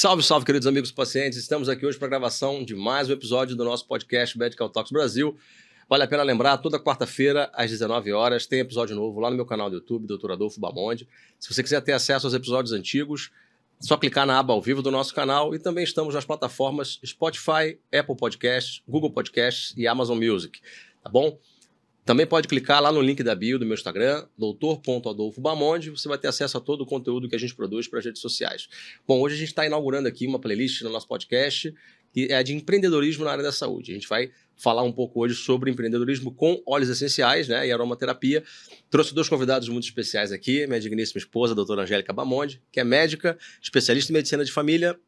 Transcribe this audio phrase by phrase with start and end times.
[0.00, 1.36] Salve, salve, queridos amigos pacientes.
[1.36, 4.92] Estamos aqui hoje para a gravação de mais um episódio do nosso podcast Medical Talks
[4.92, 5.36] Brasil.
[5.88, 9.44] Vale a pena lembrar, toda quarta-feira, às 19 horas, tem episódio novo lá no meu
[9.44, 10.30] canal do YouTube, Dr.
[10.30, 11.08] Adolfo Bamonde.
[11.36, 13.32] Se você quiser ter acesso aos episódios antigos,
[13.82, 17.00] é só clicar na aba ao vivo do nosso canal e também estamos nas plataformas
[17.04, 20.60] Spotify, Apple Podcasts, Google Podcasts e Amazon Music,
[21.02, 21.36] tá bom?
[22.08, 26.28] Também pode clicar lá no link da bio do meu Instagram, doutor.adolfobamonde, você vai ter
[26.28, 28.66] acesso a todo o conteúdo que a gente produz para as redes sociais.
[29.06, 31.70] Bom, hoje a gente está inaugurando aqui uma playlist no nosso podcast
[32.10, 33.90] que é de empreendedorismo na área da saúde.
[33.90, 38.42] A gente vai falar um pouco hoje sobre empreendedorismo com óleos essenciais né, e aromaterapia.
[38.88, 42.84] Trouxe dois convidados muito especiais aqui, minha digníssima esposa, a doutora Angélica Bamonde, que é
[42.84, 44.98] médica, especialista em medicina de família,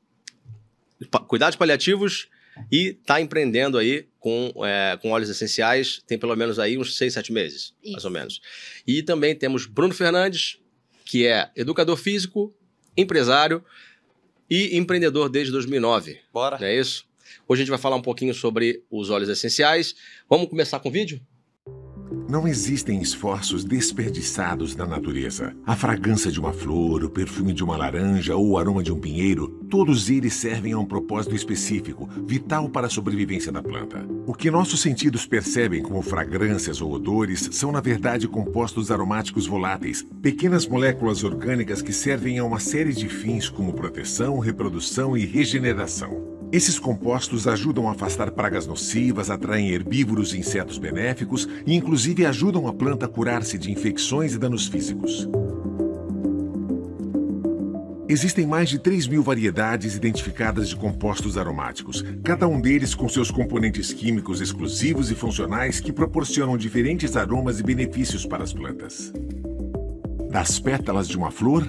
[1.27, 2.29] cuidados paliativos
[2.71, 7.15] e está empreendendo aí com, é, com óleos essenciais, tem pelo menos aí uns seis,
[7.15, 7.93] sete meses, Isso.
[7.93, 8.41] mais ou menos.
[8.87, 10.59] E também temos Bruno Fernandes,
[11.05, 12.55] que é educador físico,
[12.97, 13.65] empresário
[14.49, 16.21] e empreendedor desde 2009.
[16.33, 16.59] Bora.
[16.59, 17.09] Não é isso?
[17.49, 19.95] Hoje a gente vai falar um pouquinho sobre os óleos essenciais.
[20.29, 21.21] Vamos começar com o vídeo?
[22.29, 25.55] Não existem esforços desperdiçados na natureza.
[25.67, 28.99] A fragrância de uma flor, o perfume de uma laranja ou o aroma de um
[28.99, 34.05] pinheiro, todos eles servem a um propósito específico, vital para a sobrevivência da planta.
[34.27, 40.05] O que nossos sentidos percebem como fragrâncias ou odores são, na verdade, compostos aromáticos voláteis,
[40.21, 46.40] pequenas moléculas orgânicas que servem a uma série de fins como proteção, reprodução e regeneração.
[46.53, 52.67] Esses compostos ajudam a afastar pragas nocivas, atraem herbívoros e insetos benéficos e, inclusive, ajudam
[52.67, 55.29] a planta a curar-se de infecções e danos físicos.
[58.09, 63.31] Existem mais de 3 mil variedades identificadas de compostos aromáticos, cada um deles com seus
[63.31, 69.13] componentes químicos exclusivos e funcionais que proporcionam diferentes aromas e benefícios para as plantas.
[70.29, 71.65] Das pétalas de uma flor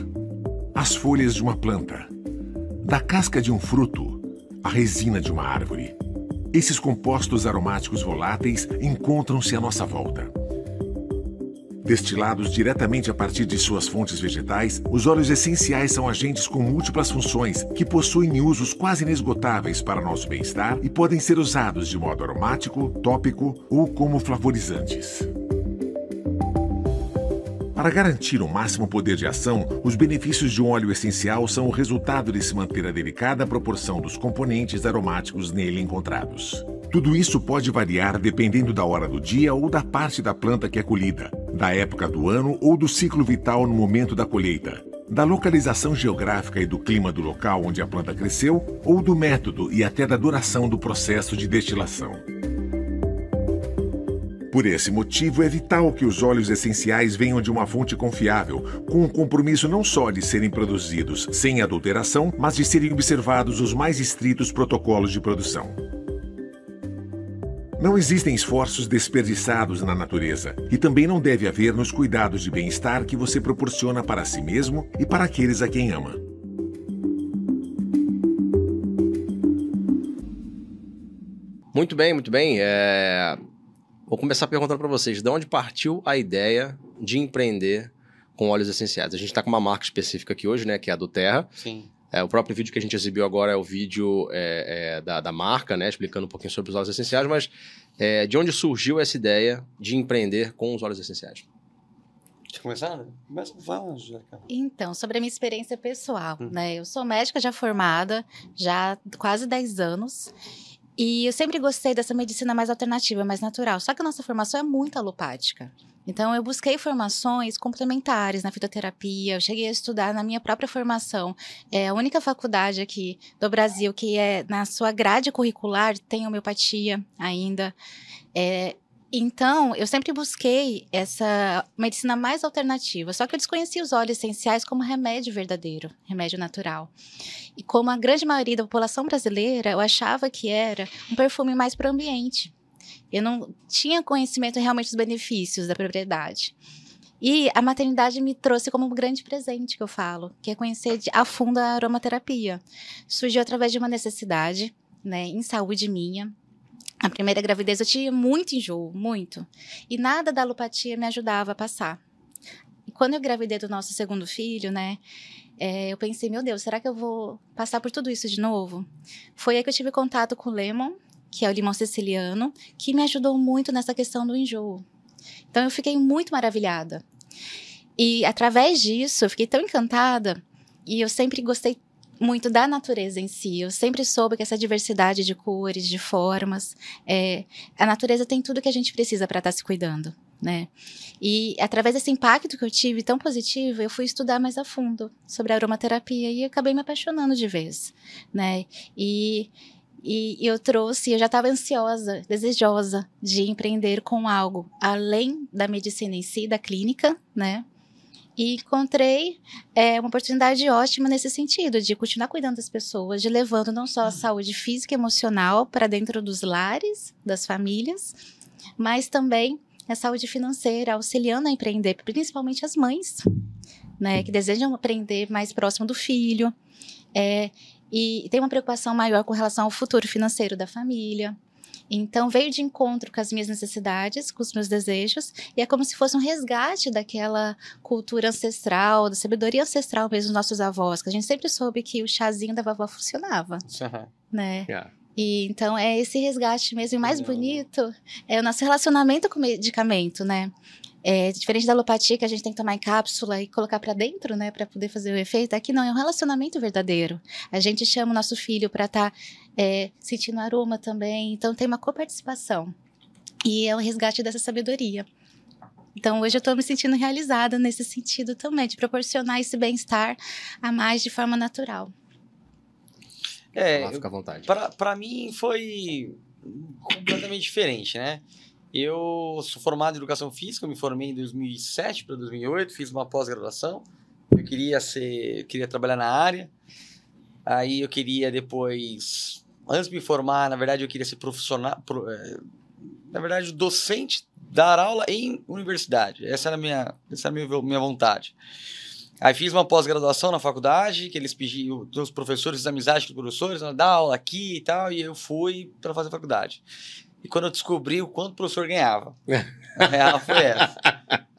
[0.73, 2.07] às folhas de uma planta,
[2.83, 4.20] da casca de um fruto
[4.63, 5.95] a resina de uma árvore.
[6.53, 10.31] Esses compostos aromáticos voláteis encontram-se à nossa volta.
[11.83, 17.09] Destilados diretamente a partir de suas fontes vegetais, os óleos essenciais são agentes com múltiplas
[17.09, 22.23] funções que possuem usos quase inesgotáveis para nosso bem-estar e podem ser usados de modo
[22.23, 25.21] aromático, tópico ou como flavorizantes.
[27.81, 31.71] Para garantir o máximo poder de ação, os benefícios de um óleo essencial são o
[31.71, 36.63] resultado de se manter a delicada proporção dos componentes aromáticos nele encontrados.
[36.91, 40.77] Tudo isso pode variar dependendo da hora do dia ou da parte da planta que
[40.77, 45.23] é colhida, da época do ano ou do ciclo vital no momento da colheita, da
[45.23, 49.83] localização geográfica e do clima do local onde a planta cresceu ou do método e
[49.83, 52.11] até da duração do processo de destilação.
[54.51, 59.05] Por esse motivo, é vital que os óleos essenciais venham de uma fonte confiável, com
[59.05, 64.01] o compromisso não só de serem produzidos sem adulteração, mas de serem observados os mais
[64.01, 65.73] estritos protocolos de produção.
[67.81, 73.05] Não existem esforços desperdiçados na natureza e também não deve haver nos cuidados de bem-estar
[73.05, 76.13] que você proporciona para si mesmo e para aqueles a quem ama.
[81.73, 82.57] Muito bem, muito bem.
[82.59, 83.37] É...
[84.11, 87.89] Vou começar perguntando para vocês, de onde partiu a ideia de empreender
[88.35, 89.13] com óleos essenciais?
[89.13, 91.47] A gente está com uma marca específica aqui hoje, né, que é a do Terra.
[91.55, 91.89] Sim.
[92.11, 95.21] É, o próprio vídeo que a gente exibiu agora é o vídeo é, é, da,
[95.21, 97.49] da, marca, né, explicando um pouquinho sobre os óleos essenciais, mas
[97.97, 101.47] é, de onde surgiu essa ideia de empreender com os óleos essenciais?
[102.43, 103.05] Deixa eu começar?
[103.29, 104.41] Começa falando, Angélica.
[104.49, 106.49] Então, sobre a minha experiência pessoal, hum.
[106.51, 106.75] né?
[106.75, 110.33] Eu sou médica já formada, já há quase 10 anos.
[110.97, 113.79] E eu sempre gostei dessa medicina mais alternativa, mais natural.
[113.79, 115.71] Só que a nossa formação é muito alopática.
[116.05, 119.35] Então, eu busquei formações complementares na fitoterapia.
[119.35, 121.35] Eu cheguei a estudar na minha própria formação.
[121.71, 127.03] É a única faculdade aqui do Brasil que é na sua grade curricular tem homeopatia
[127.17, 127.73] ainda.
[128.33, 128.75] É,
[129.13, 134.63] então, eu sempre busquei essa medicina mais alternativa, só que eu desconhecia os óleos essenciais
[134.63, 136.89] como remédio verdadeiro, remédio natural.
[137.57, 141.75] E como a grande maioria da população brasileira, eu achava que era um perfume mais
[141.75, 142.53] para o ambiente.
[143.11, 146.55] Eu não tinha conhecimento realmente dos benefícios da propriedade.
[147.21, 150.99] E a maternidade me trouxe como um grande presente que eu falo, que é conhecer
[151.11, 152.61] a fundo a aromaterapia.
[153.07, 154.73] Surgiu através de uma necessidade,
[155.03, 156.33] né, em saúde minha,
[157.01, 159.45] a primeira gravidez eu tinha muito enjoo, muito.
[159.89, 161.99] E nada da alopatia me ajudava a passar.
[162.87, 164.99] E quando eu gravidei do nosso segundo filho, né?
[165.59, 168.85] É, eu pensei, meu Deus, será que eu vou passar por tudo isso de novo?
[169.35, 170.93] Foi aí que eu tive contato com o Lemon,
[171.31, 174.83] que é o limão siciliano, que me ajudou muito nessa questão do enjoo.
[175.49, 177.03] Então eu fiquei muito maravilhada.
[177.97, 180.43] E através disso, eu fiquei tão encantada
[180.85, 181.77] e eu sempre gostei
[182.21, 183.59] muito da natureza em si.
[183.59, 186.75] Eu sempre soube que essa diversidade de cores, de formas,
[187.05, 187.45] é,
[187.77, 190.67] a natureza tem tudo que a gente precisa para estar tá se cuidando, né?
[191.19, 195.11] E através desse impacto que eu tive tão positivo, eu fui estudar mais a fundo
[195.25, 197.91] sobre aromaterapia e acabei me apaixonando de vez,
[198.31, 198.65] né?
[198.95, 199.49] E
[200.03, 206.15] e eu trouxe, eu já estava ansiosa, desejosa de empreender com algo além da medicina
[206.15, 207.63] em si, da clínica, né?
[208.37, 209.39] E encontrei
[209.75, 214.05] é, uma oportunidade ótima nesse sentido, de continuar cuidando das pessoas, de levando não só
[214.05, 218.15] a saúde física e emocional para dentro dos lares, das famílias,
[218.77, 223.17] mas também a saúde financeira, auxiliando a empreender, principalmente as mães,
[223.99, 226.53] né, que desejam aprender mais próximo do filho.
[227.13, 227.51] É,
[227.91, 231.35] e tem uma preocupação maior com relação ao futuro financeiro da família.
[231.93, 235.83] Então, veio de encontro com as minhas necessidades, com os meus desejos, e é como
[235.83, 241.09] se fosse um resgate daquela cultura ancestral, da sabedoria ancestral mesmo dos nossos avós, que
[241.09, 244.07] a gente sempre soube que o chazinho da vovó funcionava, uhum.
[244.31, 244.65] né?
[244.69, 244.91] Yeah.
[245.17, 247.93] E então é esse resgate mesmo, e mais bonito
[248.27, 250.49] é o nosso relacionamento com o medicamento, né?
[251.03, 253.93] É, diferente da alopatia, que a gente tem que tomar em cápsula e colocar para
[253.93, 257.19] dentro, né, para poder fazer o efeito, aqui não, é um relacionamento verdadeiro.
[257.51, 259.17] A gente chama o nosso filho para estar tá,
[259.57, 262.73] é, sentindo aroma também, então tem uma coparticipação.
[263.43, 265.05] E é um resgate dessa sabedoria.
[265.95, 270.15] Então, hoje eu estou me sentindo realizada nesse sentido também, de proporcionar esse bem-estar
[270.61, 271.91] a mais de forma natural.
[273.53, 274.47] É, fica à vontade.
[274.77, 276.15] Para mim foi
[276.81, 278.21] completamente diferente, né?
[278.73, 283.83] Eu sou formado em educação física, me formei em 2007 para 2008, fiz uma pós-graduação.
[284.31, 286.49] Eu queria ser, queria trabalhar na área.
[287.45, 292.37] Aí eu queria depois, antes de me formar, na verdade eu queria ser profissional, é,
[293.11, 296.25] na verdade docente, dar aula em universidade.
[296.25, 298.33] Essa era a minha, essa era minha, minha vontade.
[299.19, 303.19] Aí fiz uma pós-graduação na faculdade, que eles pediam, os professores, fiz amizade com os
[303.19, 306.63] professores, dar aula aqui e tal, e eu fui para fazer faculdade.
[307.23, 309.15] E quando eu descobri o quanto o professor ganhava.
[309.77, 310.77] A real foi essa.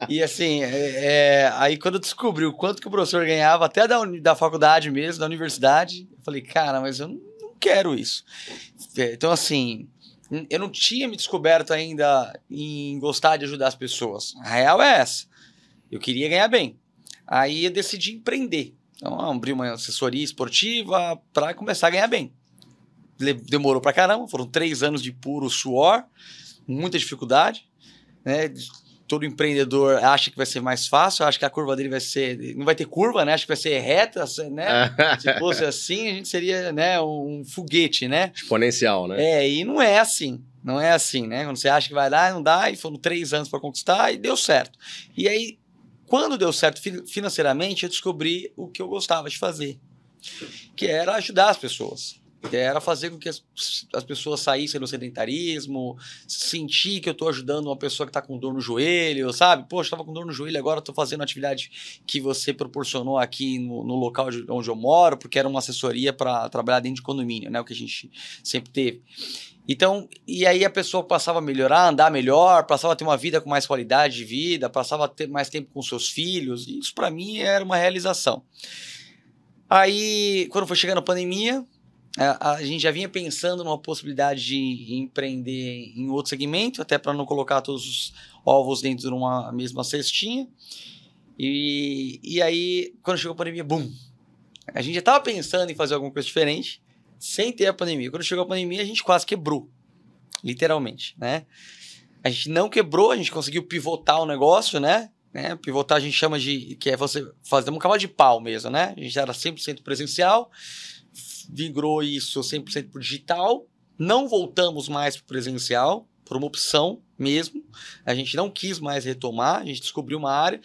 [0.09, 3.87] E assim, é, é, aí quando eu descobri o quanto que o professor ganhava, até
[3.87, 7.21] da, da faculdade mesmo, da universidade, eu falei, cara, mas eu não
[7.59, 8.23] quero isso.
[8.97, 9.87] É, então, assim,
[10.49, 14.33] eu não tinha me descoberto ainda em gostar de ajudar as pessoas.
[14.41, 15.25] A real é essa.
[15.91, 16.77] Eu queria ganhar bem.
[17.27, 18.73] Aí eu decidi empreender.
[18.95, 22.33] Então, abri uma assessoria esportiva para começar a ganhar bem
[23.31, 26.03] demorou pra caramba, foram três anos de puro suor,
[26.67, 27.65] muita dificuldade,
[28.25, 28.51] né?
[29.07, 32.55] Todo empreendedor acha que vai ser mais fácil, acha que a curva dele vai ser.
[32.55, 33.33] Não vai ter curva, né?
[33.33, 34.95] Acha que vai ser reta, né?
[35.19, 38.31] Se fosse assim, a gente seria né, um foguete, né?
[38.33, 39.21] Exponencial, né?
[39.21, 40.43] É, e não é assim.
[40.63, 41.43] Não é assim, né?
[41.43, 44.17] Quando você acha que vai dar, não dá, e foram três anos para conquistar e
[44.17, 44.79] deu certo.
[45.15, 45.59] E aí,
[46.07, 49.77] quando deu certo financeiramente, eu descobri o que eu gostava de fazer,
[50.75, 53.43] que era ajudar as pessoas era fazer com que as,
[53.93, 55.97] as pessoas saíssem do sedentarismo,
[56.27, 59.67] sentir que eu estou ajudando uma pessoa que está com dor no joelho, sabe?
[59.69, 63.59] Poxa, estava com dor no joelho, agora estou fazendo a atividade que você proporcionou aqui
[63.59, 67.01] no, no local de, onde eu moro, porque era uma assessoria para trabalhar dentro de
[67.01, 67.59] condomínio, né?
[67.61, 68.11] O que a gente
[68.43, 69.01] sempre teve.
[69.67, 73.39] Então, e aí a pessoa passava a melhorar, andar melhor, passava a ter uma vida
[73.39, 76.67] com mais qualidade de vida, passava a ter mais tempo com seus filhos.
[76.67, 78.43] Isso para mim era uma realização.
[79.69, 81.65] Aí, quando foi chegando a pandemia,
[82.17, 87.13] a, a, gente já vinha pensando numa possibilidade de empreender em outro segmento, até para
[87.13, 88.13] não colocar todos os
[88.45, 90.47] ovos dentro de uma mesma cestinha.
[91.37, 93.91] E, e aí, quando chegou a pandemia, bum!
[94.73, 96.81] A gente já estava pensando em fazer alguma coisa diferente,
[97.17, 98.11] sem ter a pandemia.
[98.11, 99.69] Quando chegou a pandemia, a gente quase quebrou,
[100.43, 101.45] literalmente, né?
[102.23, 105.09] A gente não quebrou, a gente conseguiu pivotar o negócio, né?
[105.33, 105.55] né?
[105.55, 108.93] Pivotar a gente chama de que é você fazer um cavalo de pau mesmo, né?
[108.95, 110.51] A gente era 100% presencial,
[111.49, 113.65] migrou isso 100% para digital,
[113.97, 117.63] não voltamos mais para presencial, por uma opção mesmo.
[118.05, 120.59] A gente não quis mais retomar, a gente descobriu uma área,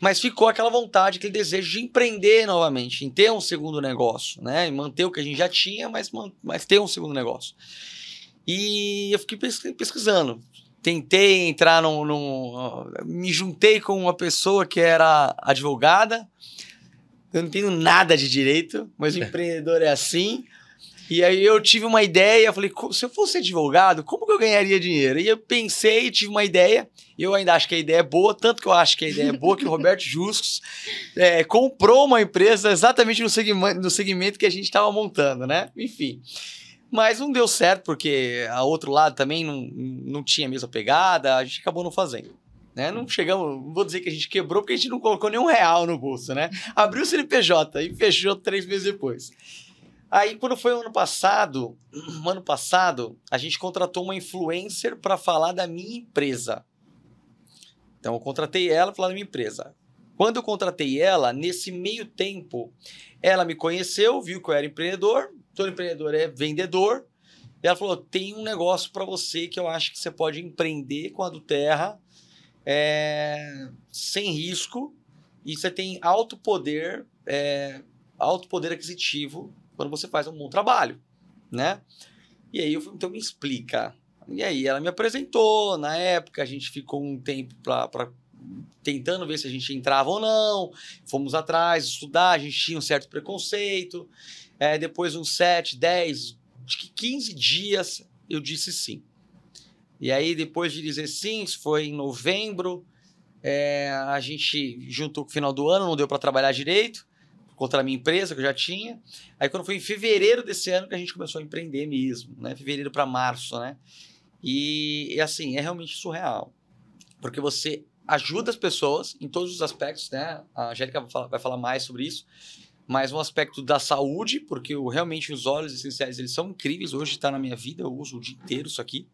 [0.00, 4.68] mas ficou aquela vontade, aquele desejo de empreender novamente, em ter um segundo negócio, né?
[4.68, 6.10] Em manter o que a gente já tinha, mas,
[6.42, 7.54] mas ter um segundo negócio.
[8.46, 10.40] E eu fiquei pesquisando.
[10.82, 12.84] Tentei entrar num, num.
[13.06, 16.28] Me juntei com uma pessoa que era advogada,
[17.34, 20.44] eu não entendo nada de direito, mas o empreendedor é assim.
[21.10, 24.78] E aí eu tive uma ideia, falei, se eu fosse advogado, como que eu ganharia
[24.78, 25.18] dinheiro?
[25.18, 26.88] E eu pensei, tive uma ideia,
[27.18, 29.08] e eu ainda acho que a ideia é boa, tanto que eu acho que a
[29.08, 30.62] ideia é boa, que o Roberto Justus
[31.16, 35.70] é, comprou uma empresa exatamente no segmento, no segmento que a gente estava montando, né?
[35.76, 36.22] Enfim.
[36.88, 41.34] Mas não deu certo, porque a outro lado também não, não tinha a mesma pegada,
[41.34, 42.43] a gente acabou não fazendo.
[42.74, 42.90] Né?
[42.90, 45.46] Não chegamos, não vou dizer que a gente quebrou, porque a gente não colocou nenhum
[45.46, 46.50] real no bolso, né?
[46.74, 49.30] Abriu o CNPJ e fechou três meses depois.
[50.10, 55.16] Aí, quando foi o ano passado, no ano passado, a gente contratou uma influencer para
[55.16, 56.64] falar da minha empresa.
[58.00, 59.74] Então, eu contratei ela para falar da minha empresa.
[60.16, 62.72] Quando eu contratei ela, nesse meio tempo,
[63.22, 65.30] ela me conheceu, viu que eu era empreendedor.
[65.54, 67.06] Todo empreendedor é vendedor.
[67.62, 71.10] E ela falou: tem um negócio para você que eu acho que você pode empreender
[71.10, 71.98] com a do Terra
[72.64, 74.94] é, sem risco
[75.44, 77.82] e você tem alto poder, é,
[78.18, 81.00] alto poder aquisitivo quando você faz um bom trabalho,
[81.50, 81.80] né?
[82.52, 83.94] E aí eu falei, então me explica.
[84.28, 88.10] E aí ela me apresentou, na época a gente ficou um tempo para
[88.82, 90.70] tentando ver se a gente entrava ou não,
[91.06, 94.08] fomos atrás, estudar, a gente tinha um certo preconceito,
[94.58, 96.38] é, depois uns 7, 10,
[96.94, 99.02] 15 dias eu disse sim.
[100.00, 102.84] E aí depois de dizer sim, foi em novembro,
[103.42, 107.06] é, a gente juntou com o final do ano, não deu para trabalhar direito,
[107.54, 109.00] contra a minha empresa que eu já tinha.
[109.38, 112.56] Aí quando foi em fevereiro desse ano que a gente começou a empreender mesmo, né?
[112.56, 113.76] Fevereiro para março, né?
[114.42, 116.52] E, e, assim, é realmente surreal.
[117.20, 120.42] Porque você ajuda as pessoas em todos os aspectos, né?
[120.54, 122.26] A Angélica vai falar, vai falar mais sobre isso.
[122.86, 126.92] Mas um aspecto da saúde, porque eu, realmente os óleos essenciais eles são incríveis.
[126.92, 129.06] Hoje está na minha vida, eu uso o dia inteiro isso aqui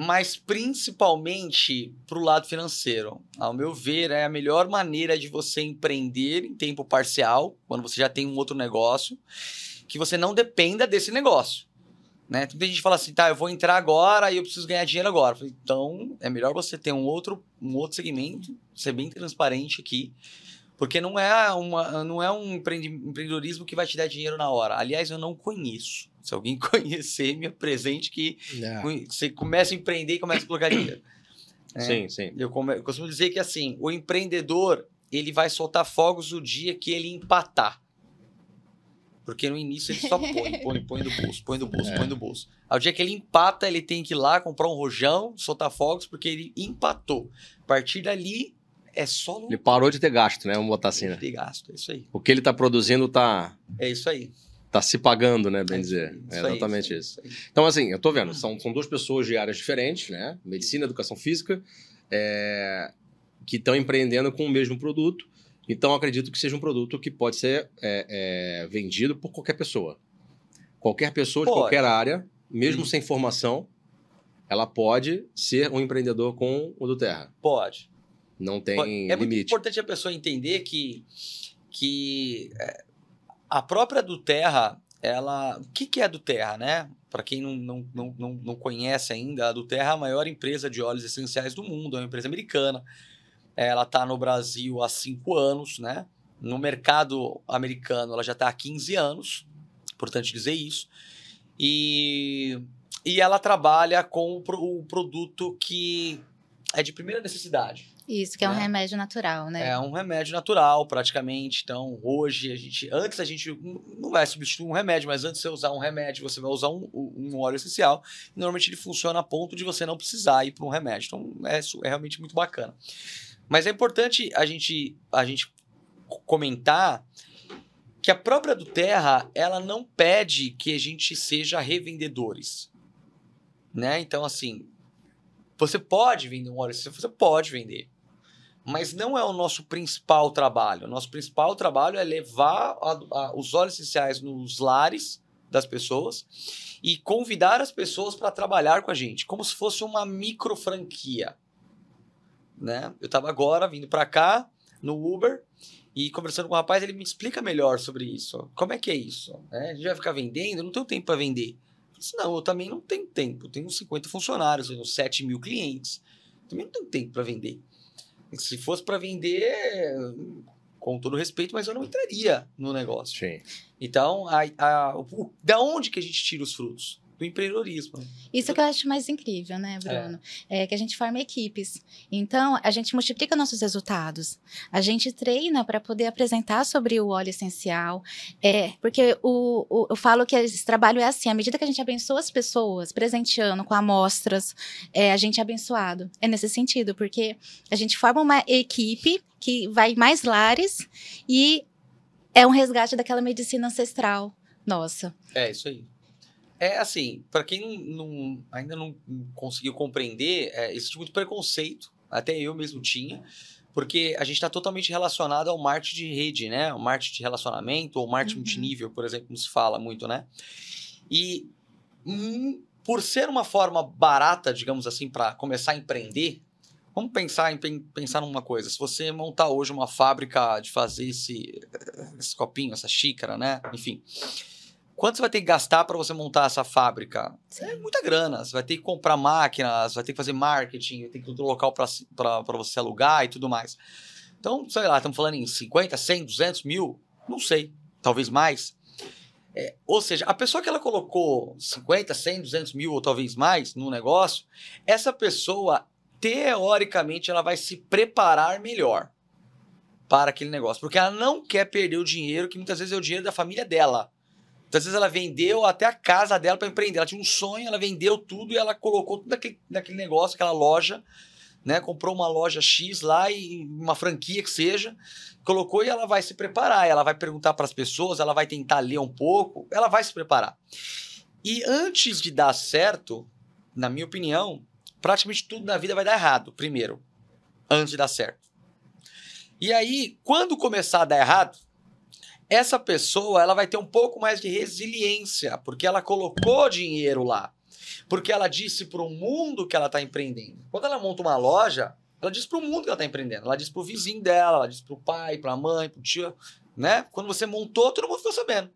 [0.00, 3.20] mas principalmente para o lado financeiro.
[3.36, 8.00] Ao meu ver, é a melhor maneira de você empreender em tempo parcial, quando você
[8.00, 9.18] já tem um outro negócio,
[9.88, 11.66] que você não dependa desse negócio.
[12.28, 12.46] Né?
[12.46, 15.08] Tem gente que fala assim, tá, eu vou entrar agora e eu preciso ganhar dinheiro
[15.08, 15.36] agora.
[15.42, 20.12] Então, é melhor você ter um outro, um outro segmento, ser bem transparente aqui,
[20.78, 24.78] porque não é, uma, não é um empreendedorismo que vai te dar dinheiro na hora.
[24.78, 26.08] Aliás, eu não conheço.
[26.22, 28.80] Se alguém conhecer, me apresente que é.
[29.06, 31.02] você começa a empreender e começa a colocar dinheiro.
[31.74, 32.32] É, sim, sim.
[32.38, 36.76] Eu, come, eu costumo dizer que assim, o empreendedor ele vai soltar fogos o dia
[36.76, 37.82] que ele empatar.
[39.24, 41.96] Porque no início ele só põe, põe, põe do bolso, põe do bolso, é.
[41.96, 42.48] põe do bolso.
[42.68, 46.06] Ao dia que ele empata, ele tem que ir lá comprar um rojão, soltar fogos,
[46.06, 47.30] porque ele empatou.
[47.62, 48.54] A partir dali,
[48.98, 49.46] é só.
[49.46, 50.54] Ele parou de ter gasto, né?
[50.54, 51.16] Vamos botar assim, né?
[51.16, 52.04] De gasto, é isso aí.
[52.12, 53.56] O que ele está produzindo está.
[53.78, 54.32] É isso aí.
[54.72, 56.18] Tá se pagando, né, bem é dizer.
[56.30, 57.20] Isso, é exatamente isso.
[57.24, 57.48] isso.
[57.50, 60.36] Então, assim, eu tô vendo, são, são duas pessoas de áreas diferentes, né?
[60.44, 61.62] Medicina, educação física,
[62.10, 62.92] é,
[63.46, 65.26] que estão empreendendo com o mesmo produto.
[65.68, 68.06] Então, acredito que seja um produto que pode ser é,
[68.64, 69.96] é, vendido por qualquer pessoa.
[70.80, 71.54] Qualquer pessoa pode.
[71.54, 73.66] de qualquer área, mesmo sem formação,
[74.48, 77.32] ela pode ser um empreendedor com o do Terra.
[77.40, 77.88] Pode.
[78.38, 78.78] Não tem
[79.10, 79.16] é limite.
[79.16, 81.04] muito importante a pessoa entender que,
[81.70, 82.84] que é,
[83.48, 85.58] a própria do Terra, ela.
[85.58, 86.90] O que, que é a do Terra, né?
[87.10, 90.26] Para quem não, não, não, não, não conhece ainda, a do Terra é a maior
[90.26, 92.84] empresa de óleos essenciais do mundo, é uma empresa americana.
[93.56, 96.06] Ela está no Brasil há cinco anos, né?
[96.40, 99.46] No mercado americano, ela já está há 15 anos,
[99.92, 100.88] importante dizer isso.
[101.58, 102.60] E,
[103.04, 106.20] e ela trabalha com o produto que
[106.72, 107.92] é de primeira necessidade.
[108.08, 108.62] Isso, que é um né?
[108.62, 109.68] remédio natural, né?
[109.68, 111.60] É um remédio natural, praticamente.
[111.62, 112.88] Então, hoje, a gente.
[112.90, 113.54] Antes a gente
[113.98, 116.70] não vai substituir um remédio, mas antes de você usar um remédio, você vai usar
[116.70, 118.02] um, um óleo essencial.
[118.34, 121.08] Normalmente ele funciona a ponto de você não precisar ir para um remédio.
[121.08, 122.74] Então, é, é realmente muito bacana.
[123.46, 125.52] Mas é importante a gente, a gente
[126.24, 127.04] comentar
[128.00, 132.72] que a própria do Terra, ela não pede que a gente seja revendedores.
[133.74, 134.00] Né?
[134.00, 134.66] Então, assim,
[135.58, 137.86] você pode vender um óleo, você pode vender
[138.64, 140.86] mas não é o nosso principal trabalho.
[140.86, 146.26] O nosso principal trabalho é levar a, a, os óleos essenciais nos lares das pessoas
[146.82, 151.36] e convidar as pessoas para trabalhar com a gente, como se fosse uma micro franquia.
[152.56, 152.92] Né?
[153.00, 154.48] Eu estava agora vindo para cá
[154.82, 155.44] no Uber
[155.94, 158.50] e conversando com o rapaz, ele me explica melhor sobre isso.
[158.54, 159.34] Como é que é isso?
[159.50, 160.58] É, a gente vai ficar vendendo?
[160.58, 161.56] Eu não tenho tempo para vender.
[161.92, 163.46] Eu disse, não, eu também não tenho tempo.
[163.46, 166.00] Eu tenho 50 funcionários, eu tenho 7 mil clientes.
[166.44, 167.60] Eu também não tenho tempo para vender.
[168.34, 169.94] Se fosse para vender,
[170.78, 173.18] com todo respeito, mas eu não entraria no negócio.
[173.18, 173.42] Sim.
[173.80, 177.00] Então, a, a, o, da onde que a gente tira os frutos?
[177.18, 177.98] Do empreendedorismo.
[178.32, 180.20] Isso que eu acho mais incrível, né, Bruno?
[180.48, 180.62] É.
[180.62, 180.66] é.
[180.66, 181.82] que a gente forma equipes.
[182.10, 184.38] Então, a gente multiplica nossos resultados.
[184.70, 188.02] A gente treina para poder apresentar sobre o óleo essencial.
[188.42, 191.66] É, porque o, o, eu falo que esse trabalho é assim: à medida que a
[191.66, 194.54] gente abençoa as pessoas, presenteando com amostras,
[194.92, 196.08] é, a gente é abençoado.
[196.20, 197.36] É nesse sentido, porque
[197.70, 200.88] a gente forma uma equipe que vai mais lares
[201.28, 201.64] e
[202.34, 204.34] é um resgate daquela medicina ancestral
[204.68, 205.14] nossa.
[205.34, 205.82] É isso aí.
[206.60, 208.94] É assim, para quem não, ainda não
[209.34, 213.22] conseguiu compreender, é, existe muito preconceito, até eu mesmo tinha,
[213.74, 216.74] Porque a gente está totalmente relacionado ao marketing de rede, né?
[216.74, 218.40] O marketing de relacionamento, ou marketing Uhum.
[218.40, 220.26] multinível, por exemplo, como se fala muito, né?
[221.08, 221.46] E
[222.04, 226.42] hum, por ser uma forma barata, digamos assim, para começar a empreender,
[226.92, 228.68] vamos pensar em pen- pensar numa coisa.
[228.68, 231.60] Se você montar hoje uma fábrica de fazer esse,
[232.18, 233.60] esse copinho, essa xícara, né?
[233.72, 234.02] Enfim.
[234.98, 237.32] Quanto você vai ter que gastar para você montar essa fábrica?
[237.60, 238.44] É muita grana.
[238.44, 241.40] Você vai ter que comprar máquinas, vai ter que fazer marketing, vai ter que ter
[241.40, 241.86] um local para
[242.56, 243.78] você alugar e tudo mais.
[244.40, 247.00] Então, sei lá, estamos falando em 50, 100, 200 mil?
[247.28, 247.72] Não sei.
[248.02, 248.76] Talvez mais.
[249.54, 253.76] É, ou seja, a pessoa que ela colocou 50, 100, 200 mil ou talvez mais
[253.76, 254.46] no negócio,
[254.84, 255.86] essa pessoa,
[256.20, 259.08] teoricamente, ela vai se preparar melhor
[260.08, 260.80] para aquele negócio.
[260.80, 263.64] Porque ela não quer perder o dinheiro, que muitas vezes é o dinheiro da família
[263.64, 264.10] dela.
[264.68, 266.98] Muitas vezes ela vendeu até a casa dela para empreender.
[266.98, 270.52] Ela tinha um sonho, ela vendeu tudo e ela colocou tudo naquele, naquele negócio, aquela
[270.52, 271.02] loja,
[271.64, 271.80] né?
[271.80, 274.94] Comprou uma loja X lá e uma franquia que seja,
[275.42, 276.86] colocou e ela vai se preparar.
[276.86, 280.12] Ela vai perguntar para as pessoas, ela vai tentar ler um pouco, ela vai se
[280.12, 280.54] preparar.
[281.42, 283.26] E antes de dar certo,
[283.74, 284.62] na minha opinião,
[285.00, 287.02] praticamente tudo na vida vai dar errado, primeiro,
[287.70, 288.46] antes de dar certo.
[289.58, 291.58] E aí, quando começar a dar errado,
[292.48, 297.52] essa pessoa ela vai ter um pouco mais de resiliência, porque ela colocou dinheiro lá.
[298.08, 300.64] Porque ela disse para o mundo que ela está empreendendo.
[300.70, 303.44] Quando ela monta uma loja, ela diz para o mundo que ela está empreendendo.
[303.44, 306.00] Ela diz para o vizinho dela, ela diz para o pai, para a mãe, para
[306.00, 306.34] o tio.
[306.76, 307.06] Né?
[307.12, 308.70] Quando você montou, todo mundo ficou sabendo.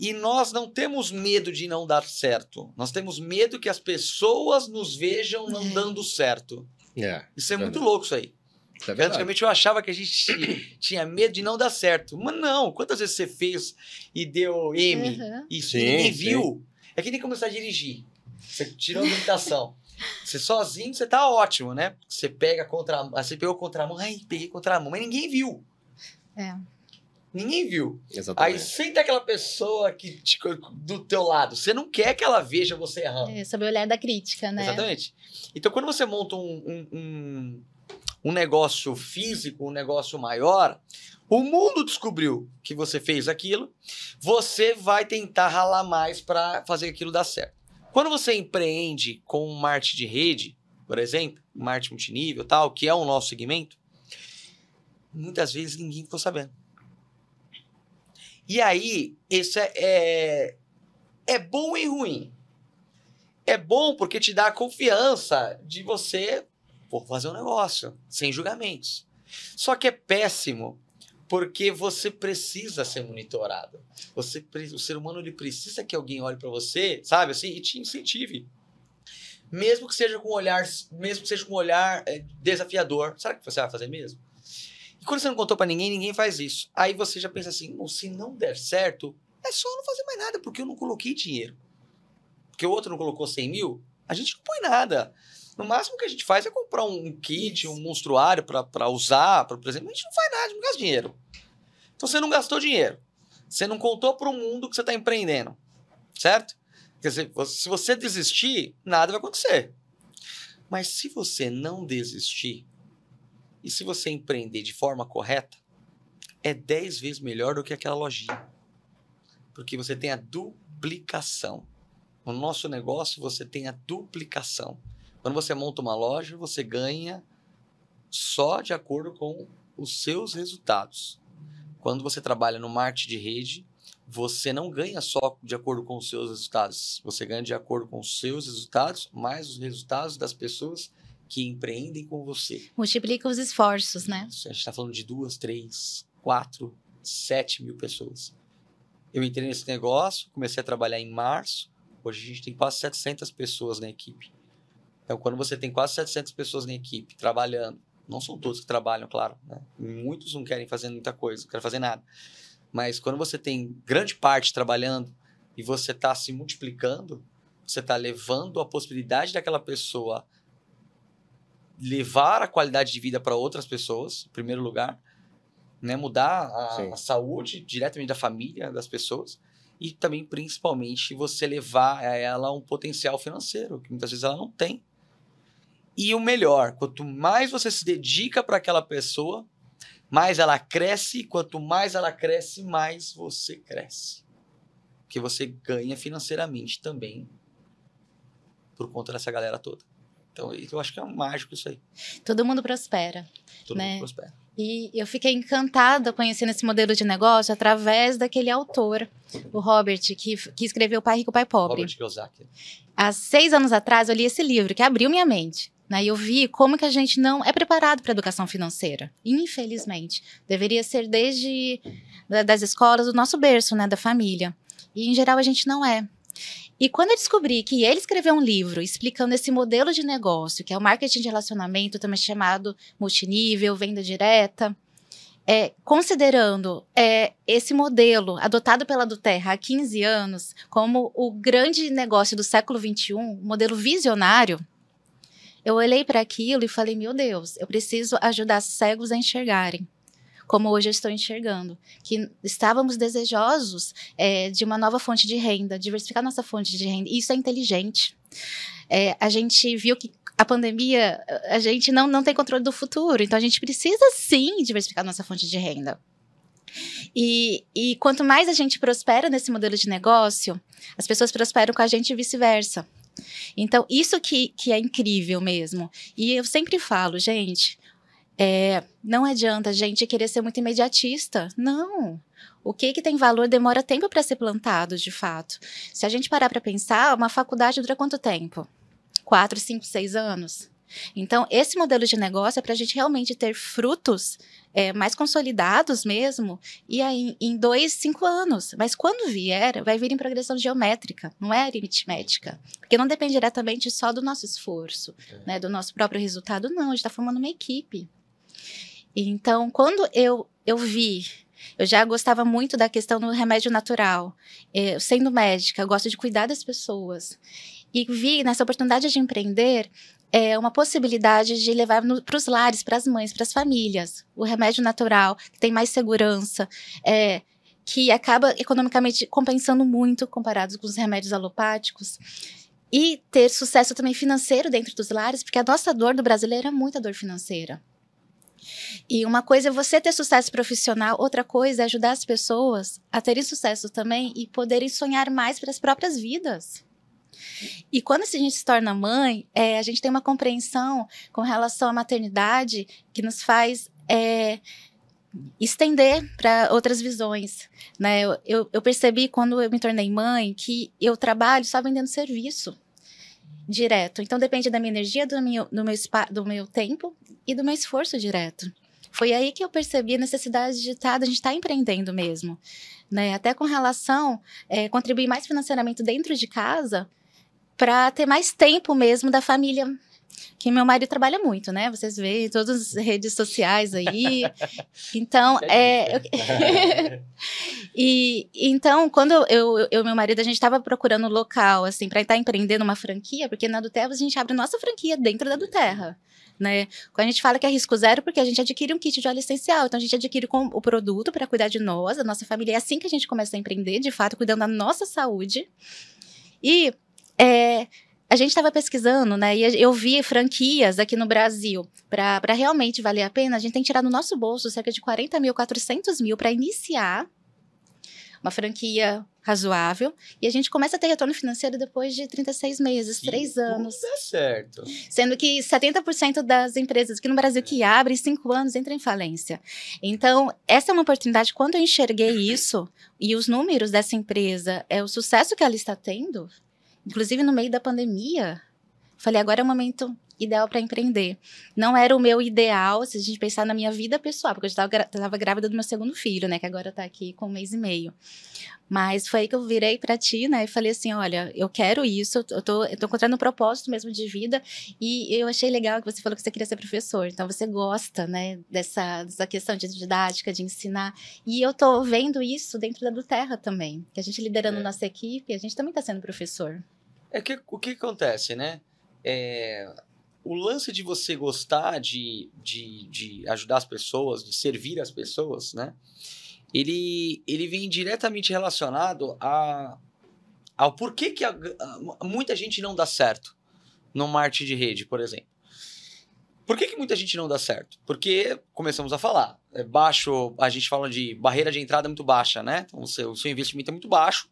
[0.00, 2.72] E nós não temos medo de não dar certo.
[2.76, 5.68] Nós temos medo que as pessoas nos vejam não É.
[5.70, 6.66] dando certo.
[6.96, 8.34] É, Isso é muito louco isso aí.
[8.88, 9.04] É.
[9.04, 12.16] Antigamente eu achava que a gente ti- tinha medo de não dar certo.
[12.18, 13.74] Mas não, quantas vezes você fez
[14.14, 15.46] e deu M Uhum.
[15.50, 16.18] e Sim, ninguém sim.
[16.18, 16.62] viu?
[16.96, 18.04] É que nem começar a dirigir.
[18.40, 19.74] Você tirou a habilitação.
[20.24, 21.94] Você sozinho, você tá ótimo, né?
[22.08, 25.28] Você pega contra, você pegou contra a mão, ai, peguei contra a mão, mas ninguém
[25.30, 25.62] viu.
[26.36, 26.56] É.
[27.32, 28.00] Ninguém viu.
[28.10, 28.60] Aí Exatamente.
[28.62, 30.38] senta aquela pessoa que te-
[30.72, 31.54] do teu lado.
[31.54, 33.30] Você não quer que ela veja você errando.
[33.30, 34.64] É, sob o olhar da crítica, né?
[34.64, 35.14] Exatamente.
[35.54, 37.62] Então, quando você monta um, um, um,
[38.24, 40.80] um negócio físico, um negócio maior,
[41.28, 43.72] o mundo descobriu que você fez aquilo,
[44.20, 47.54] você vai tentar ralar mais para fazer aquilo dar certo.
[47.92, 50.56] Quando você empreende com um marketing de rede,
[50.86, 53.78] por exemplo, marketing multinível, tal, que é o nosso segmento,
[55.12, 56.52] muitas vezes ninguém ficou sabendo.
[58.48, 60.56] E aí, isso é, é,
[61.26, 62.32] é bom e ruim.
[63.46, 66.46] É bom porque te dá a confiança de você
[66.92, 69.08] pô, fazer um negócio, sem julgamentos.
[69.56, 70.78] Só que é péssimo
[71.26, 73.80] porque você precisa ser monitorado.
[74.14, 77.78] Você, o ser humano ele precisa que alguém olhe para você, sabe assim, e te
[77.78, 78.46] incentive.
[79.50, 83.14] Mesmo que seja com um olhar, mesmo que seja com um olhar é, desafiador.
[83.16, 84.20] Será que você vai fazer mesmo?
[85.00, 86.70] E quando você não contou para ninguém, ninguém faz isso.
[86.74, 90.18] Aí você já pensa assim, "Bom, se não der certo, é só não fazer mais
[90.18, 91.56] nada, porque eu não coloquei dinheiro.
[92.50, 95.14] Porque o outro não colocou 100 mil, a gente não põe nada.
[95.56, 99.56] No máximo que a gente faz é comprar um kit, um monstruário para usar, pra,
[99.56, 99.90] por exemplo.
[99.90, 101.18] A gente não faz nada, a gente não gasta dinheiro.
[101.94, 102.98] Então você não gastou dinheiro.
[103.48, 105.56] Você não contou para o mundo que você está empreendendo.
[106.18, 106.56] Certo?
[107.00, 109.74] Quer dizer, se você desistir, nada vai acontecer.
[110.70, 112.66] Mas se você não desistir,
[113.62, 115.58] e se você empreender de forma correta,
[116.42, 118.48] é 10 vezes melhor do que aquela lojinha.
[119.54, 121.66] Porque você tem a duplicação.
[122.24, 124.80] No nosso negócio, você tem a duplicação.
[125.22, 127.22] Quando você monta uma loja, você ganha
[128.10, 131.20] só de acordo com os seus resultados.
[131.78, 133.66] Quando você trabalha no marketing de rede,
[134.06, 137.00] você não ganha só de acordo com os seus resultados.
[137.04, 140.92] Você ganha de acordo com os seus resultados, mais os resultados das pessoas
[141.28, 142.70] que empreendem com você.
[142.76, 144.26] Multiplica os esforços, né?
[144.28, 148.34] A gente está falando de duas, três, quatro, sete mil pessoas.
[149.14, 151.70] Eu entrei nesse negócio, comecei a trabalhar em março.
[152.02, 154.32] Hoje a gente tem quase 700 pessoas na equipe.
[155.12, 159.06] Então, quando você tem quase 700 pessoas na equipe trabalhando, não são todos que trabalham,
[159.06, 159.36] claro.
[159.46, 159.60] Né?
[159.78, 162.02] Muitos não querem fazer muita coisa, não querem fazer nada.
[162.72, 165.14] Mas quando você tem grande parte trabalhando
[165.54, 167.22] e você está se multiplicando,
[167.66, 170.26] você está levando a possibilidade daquela pessoa
[171.78, 174.98] levar a qualidade de vida para outras pessoas, em primeiro lugar,
[175.82, 175.94] né?
[175.94, 179.38] mudar a, a saúde diretamente da família das pessoas
[179.78, 184.50] e também, principalmente, você levar a ela um potencial financeiro, que muitas vezes ela não
[184.50, 184.82] tem.
[185.96, 189.46] E o melhor, quanto mais você se dedica para aquela pessoa,
[190.10, 194.22] mais ela cresce, e quanto mais ela cresce, mais você cresce.
[195.02, 197.28] Porque você ganha financeiramente também
[198.76, 199.84] por conta dessa galera toda.
[200.32, 201.78] Então, eu acho que é um mágico isso aí.
[202.24, 203.28] Todo mundo prospera.
[203.66, 203.90] Todo Né?
[203.92, 204.32] mundo prospera.
[204.56, 209.08] E eu fiquei encantada conhecendo esse modelo de negócio através daquele autor,
[209.52, 211.82] o Robert, que, que escreveu Pai Rico, Pai Pobre.
[211.82, 212.46] Robert Kiyosaki.
[212.96, 215.72] Há seis anos atrás, eu li esse livro, que abriu minha mente.
[215.92, 216.04] Né?
[216.04, 219.12] E eu vi como que a gente não é preparado para educação financeira.
[219.22, 220.22] Infelizmente.
[220.48, 221.82] Deveria ser desde
[222.26, 223.86] da- das escolas, do nosso berço, né?
[223.86, 224.56] da família.
[224.96, 226.08] E, em geral, a gente não é.
[226.80, 230.72] E quando eu descobri que ele escreveu um livro explicando esse modelo de negócio, que
[230.72, 234.74] é o marketing de relacionamento, também chamado multinível, venda direta,
[235.46, 242.34] é, considerando é, esse modelo adotado pela Duterra há 15 anos como o grande negócio
[242.34, 244.58] do século XXI, um modelo visionário,
[245.64, 249.86] eu olhei para aquilo e falei: meu Deus, eu preciso ajudar cegos a enxergarem.
[250.46, 255.78] Como hoje eu estou enxergando, que estávamos desejosos é, de uma nova fonte de renda,
[255.78, 257.08] diversificar nossa fonte de renda.
[257.10, 258.16] Isso é inteligente.
[258.90, 263.22] É, a gente viu que a pandemia, a gente não, não tem controle do futuro,
[263.22, 265.98] então a gente precisa sim diversificar nossa fonte de renda.
[267.14, 270.60] E, e quanto mais a gente prospera nesse modelo de negócio,
[270.96, 272.86] as pessoas prosperam com a gente e vice-versa.
[273.56, 275.90] Então, isso que, que é incrível mesmo.
[276.16, 277.78] E eu sempre falo, gente,
[278.38, 281.48] é, não adianta a gente querer ser muito imediatista.
[281.56, 282.20] Não.
[282.64, 285.58] O que, que tem valor demora tempo para ser plantado, de fato.
[285.92, 288.66] Se a gente parar para pensar, uma faculdade dura quanto tempo?
[289.24, 290.71] Quatro, cinco, seis anos.
[291.14, 294.38] Então, esse modelo de negócio é para a gente realmente ter frutos
[294.74, 298.74] é, mais consolidados mesmo, e aí em dois, cinco anos.
[298.78, 302.58] Mas quando vier, vai vir em progressão geométrica, não é aritmética.
[302.80, 305.14] Porque não depende diretamente só do nosso esforço,
[305.46, 306.84] né, do nosso próprio resultado, não.
[306.84, 308.08] A gente está formando uma equipe.
[309.14, 311.26] Então, quando eu, eu vi,
[311.78, 314.34] eu já gostava muito da questão do remédio natural.
[314.72, 317.38] É, sendo médica, eu gosto de cuidar das pessoas.
[317.92, 319.90] E vi nessa oportunidade de empreender
[320.32, 324.44] é uma possibilidade de levar para os lares, para as mães, para as famílias, o
[324.44, 326.66] remédio natural, que tem mais segurança,
[327.06, 327.42] é,
[327.84, 332.18] que acaba economicamente compensando muito comparados com os remédios alopáticos.
[332.90, 336.70] E ter sucesso também financeiro dentro dos lares, porque a nossa dor do brasileiro é
[336.70, 337.82] muita dor financeira.
[339.08, 343.20] E uma coisa é você ter sucesso profissional, outra coisa é ajudar as pessoas a
[343.20, 346.84] terem sucesso também e poderem sonhar mais para as próprias vidas.
[347.92, 351.90] E quando a gente se torna mãe, é, a gente tem uma compreensão com relação
[351.90, 354.60] à maternidade que nos faz é,
[355.60, 357.68] estender para outras visões.
[357.98, 358.22] Né?
[358.22, 362.78] Eu, eu, eu percebi quando eu me tornei mãe que eu trabalho só vendendo serviço
[363.68, 364.22] direto.
[364.22, 365.94] Então depende da minha energia, do meu, do meu,
[366.30, 367.14] do meu tempo
[367.46, 368.72] e do meu esforço direto.
[369.10, 372.58] Foi aí que eu percebi a necessidade de estar, de a gente estar empreendendo mesmo.
[373.10, 373.34] Né?
[373.34, 377.06] Até com relação é, contribuir mais financeiramente dentro de casa
[377.76, 379.86] para ter mais tempo mesmo da família.
[380.58, 381.90] Que meu marido trabalha muito, né?
[381.90, 384.42] Vocês veem todas as redes sociais aí.
[385.14, 386.16] Então, é.
[386.16, 386.20] eu-
[387.94, 392.20] e então, quando eu e meu marido, a gente estava procurando um local, assim, para
[392.20, 396.18] estar empreendendo uma franquia, porque na Duterra a gente abre nossa franquia dentro da Duterra.
[396.58, 396.86] Né?
[397.12, 399.26] Quando a gente fala que é risco zero, porque a gente adquire um kit de
[399.26, 399.86] óleo essencial.
[399.86, 402.74] Então, a gente adquire com o produto para cuidar de nós, da nossa família.
[402.74, 405.68] É assim que a gente começa a empreender, de fato, cuidando da nossa saúde.
[406.62, 406.94] E
[407.38, 407.86] é,
[408.28, 409.56] a gente estava pesquisando, né?
[409.56, 411.86] E eu vi franquias aqui no Brasil.
[412.08, 415.00] Para realmente valer a pena, a gente tem que tirar do nosso bolso cerca de
[415.00, 417.26] 40 mil, 400 mil para iniciar
[418.42, 420.14] uma franquia razoável.
[420.40, 424.02] E a gente começa a ter retorno financeiro depois de 36 meses, Que 3 anos.
[424.02, 424.82] É certo.
[425.10, 429.60] Sendo que 70% das empresas aqui no Brasil que abrem, 5 anos, entram em falência.
[430.02, 431.54] Então, essa é uma oportunidade.
[431.54, 432.88] Quando eu enxerguei isso,
[433.20, 436.48] e os números dessa empresa, é o sucesso que ela está tendo,
[437.06, 438.62] inclusive no meio da pandemia,
[439.22, 441.38] falei, agora é o momento ideal para empreender.
[441.76, 444.68] Não era o meu ideal, se a gente pensar na minha vida pessoal, porque eu
[444.68, 447.76] estava grávida do meu segundo filho, né, que agora está aqui com um mês e
[447.76, 448.12] meio.
[448.88, 452.04] Mas foi aí que eu virei para ti, né, e falei assim, olha, eu quero
[452.04, 454.60] isso, eu tô, eu tô encontrando um propósito mesmo de vida,
[455.00, 458.26] e eu achei legal que você falou que você queria ser professor, então você gosta,
[458.26, 461.14] né, dessa, dessa questão de didática, de ensinar,
[461.46, 464.82] e eu tô vendo isso dentro da do Terra também, que a gente liderando É.
[464.82, 466.82] nossa equipe, a gente também está sendo professor.
[467.30, 468.80] É que o que acontece, né?
[469.24, 469.92] É,
[470.44, 475.72] o lance de você gostar de, de, de ajudar as pessoas, de servir as pessoas,
[475.74, 475.94] né?
[476.74, 479.98] Ele, ele vem diretamente relacionado a,
[480.76, 481.56] ao porquê que a-
[482.20, 483.56] a- muita gente não dá certo
[484.14, 485.46] no marketing de rede, por exemplo.
[486.66, 487.98] Por que, que muita gente não dá certo?
[488.06, 492.62] Porque, começamos a falar, é baixo, a gente fala de barreira de entrada muito baixa,
[492.62, 492.84] né?
[492.86, 494.48] Então, o seu, o seu investimento é muito baixo,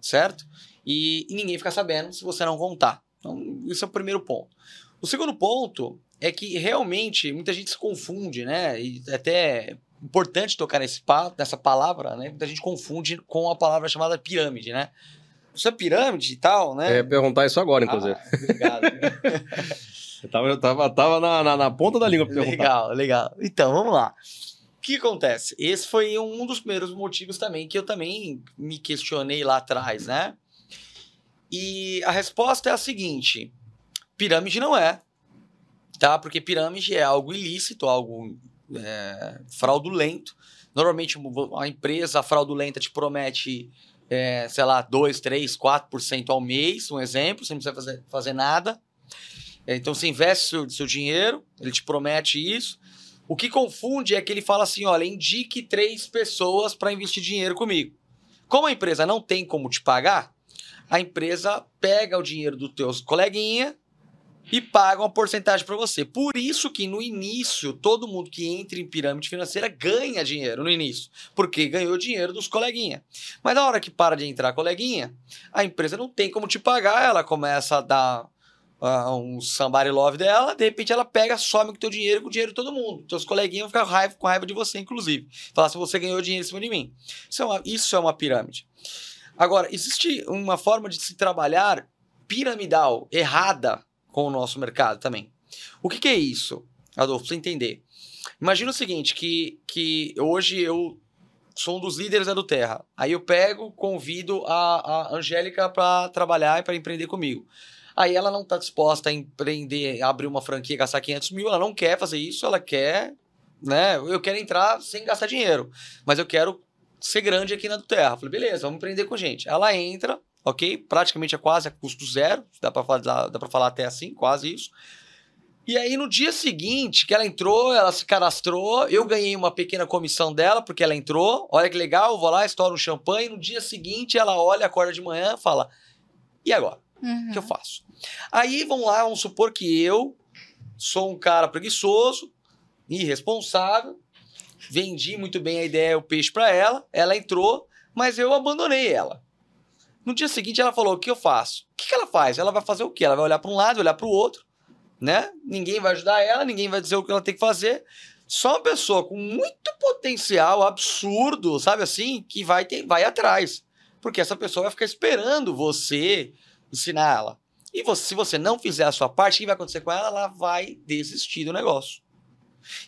[0.00, 0.44] certo?
[0.84, 3.02] E, e ninguém fica sabendo se você não contar.
[3.20, 4.56] Então, esse é o primeiro ponto.
[5.00, 8.80] O segundo ponto é que realmente muita gente se confunde, né?
[8.80, 11.02] E é até importante tocar nesse,
[11.38, 12.30] nessa palavra, né?
[12.30, 14.90] Muita gente confunde com a palavra chamada pirâmide, né?
[15.54, 16.98] Isso é pirâmide e tal, né?
[16.98, 18.14] É, perguntar isso agora, inclusive.
[18.14, 18.82] Ah, obrigado.
[20.22, 22.86] eu tava, eu tava, tava na, na, na ponta da língua pra perguntar.
[22.86, 23.36] Legal, legal.
[23.40, 24.14] Então, vamos lá.
[24.78, 25.54] O que acontece?
[25.58, 30.34] Esse foi um dos primeiros motivos também que eu também me questionei lá atrás, né?
[31.50, 33.52] E a resposta é a seguinte:
[34.16, 35.02] pirâmide não é,
[35.98, 36.18] tá?
[36.18, 38.38] Porque pirâmide é algo ilícito, algo
[38.74, 40.36] é, fraudulento.
[40.74, 41.18] Normalmente
[41.58, 43.70] a empresa fraudulenta te promete,
[44.08, 48.32] é, sei lá, 2, 3, 4% ao mês, um exemplo, você não precisa fazer, fazer
[48.32, 48.80] nada.
[49.66, 52.78] É, então você investe seu, seu dinheiro, ele te promete isso.
[53.28, 57.54] O que confunde é que ele fala assim: olha, indique três pessoas para investir dinheiro
[57.54, 57.96] comigo.
[58.48, 60.34] Como a empresa não tem como te pagar,
[60.90, 63.76] a empresa pega o dinheiro dos teus coleguinha
[64.50, 66.04] e paga uma porcentagem para você.
[66.04, 70.70] Por isso que no início, todo mundo que entra em pirâmide financeira ganha dinheiro no
[70.70, 73.04] início, porque ganhou dinheiro dos coleguinha.
[73.42, 75.14] Mas na hora que para de entrar coleguinha,
[75.52, 78.24] a empresa não tem como te pagar, ela começa a dar
[78.80, 82.26] uh, um somebody love dela, de repente ela pega, some com o teu dinheiro com
[82.26, 83.04] o dinheiro de todo mundo.
[83.04, 85.28] Teus coleguinhas vão ficar raiva, com raiva de você, inclusive.
[85.54, 86.92] Falar se você ganhou dinheiro em cima de mim.
[87.30, 88.66] Isso é uma, isso é uma pirâmide.
[89.40, 91.88] Agora, existe uma forma de se trabalhar
[92.28, 95.32] piramidal, errada, com o nosso mercado também.
[95.82, 96.62] O que, que é isso,
[96.94, 97.82] Adolfo, pra você entender?
[98.38, 101.00] Imagina o seguinte, que, que hoje eu
[101.56, 102.84] sou um dos líderes da do Terra.
[102.94, 107.46] Aí eu pego, convido a, a Angélica para trabalhar e para empreender comigo.
[107.96, 111.72] Aí ela não está disposta a empreender, abrir uma franquia, gastar 500 mil, ela não
[111.72, 113.14] quer fazer isso, ela quer,
[113.62, 113.96] né?
[113.96, 115.70] Eu quero entrar sem gastar dinheiro,
[116.04, 116.62] mas eu quero
[117.00, 118.16] ser grande aqui na do Terra.
[118.16, 119.48] falei, beleza, vamos empreender com a gente.
[119.48, 120.78] Ela entra, ok?
[120.78, 124.70] Praticamente é quase a custo zero, dá para falar, dá, falar até assim, quase isso.
[125.66, 129.86] E aí, no dia seguinte que ela entrou, ela se cadastrou, eu ganhei uma pequena
[129.86, 131.48] comissão dela, porque ela entrou.
[131.52, 133.28] Olha que legal, vou lá, estouro um champanhe.
[133.28, 135.68] No dia seguinte, ela olha, acorda de manhã fala:
[136.44, 136.80] E agora?
[137.00, 137.28] Uhum.
[137.28, 137.84] O que eu faço?
[138.32, 140.16] Aí, vamos lá, vamos supor que eu
[140.76, 142.32] sou um cara preguiçoso,
[142.88, 144.00] irresponsável,
[144.68, 149.22] vendi muito bem a ideia, o peixe para ela, ela entrou, mas eu abandonei ela.
[150.04, 151.66] No dia seguinte, ela falou: O que eu faço?
[151.72, 152.38] O que, que ela faz?
[152.38, 153.04] Ela vai fazer o quê?
[153.04, 154.44] Ela vai olhar para um lado, olhar para o outro,
[155.00, 155.30] né?
[155.44, 157.84] Ninguém vai ajudar ela, ninguém vai dizer o que ela tem que fazer.
[158.26, 163.64] Só uma pessoa com muito potencial absurdo, sabe assim, que vai, ter, vai atrás.
[164.00, 166.32] Porque essa pessoa vai ficar esperando você
[166.72, 167.38] ensinar ela.
[167.72, 170.08] E você, se você não fizer a sua parte, o que vai acontecer com ela?
[170.08, 172.02] Ela vai desistir do negócio.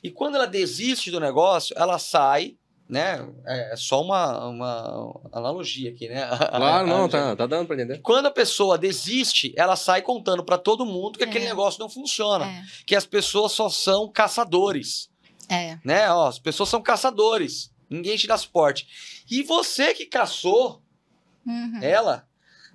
[0.03, 2.57] E quando ela desiste do negócio, ela sai
[2.93, 3.27] né?
[3.47, 6.29] É, é só uma, uma analogia aqui, né?
[6.51, 8.03] Claro, não, tá, tá dando para entender.
[8.03, 11.27] Quando a pessoa desiste, ela sai contando para todo mundo que é.
[11.27, 12.63] aquele negócio não funciona, é.
[12.85, 15.11] que as pessoas só são caçadores.
[15.49, 15.79] É.
[15.83, 16.11] Né?
[16.13, 17.73] Ó, as pessoas são caçadores.
[17.89, 18.87] Ninguém te dá suporte.
[19.31, 20.83] E você que caçou
[21.47, 21.79] uhum.
[21.81, 22.27] ela,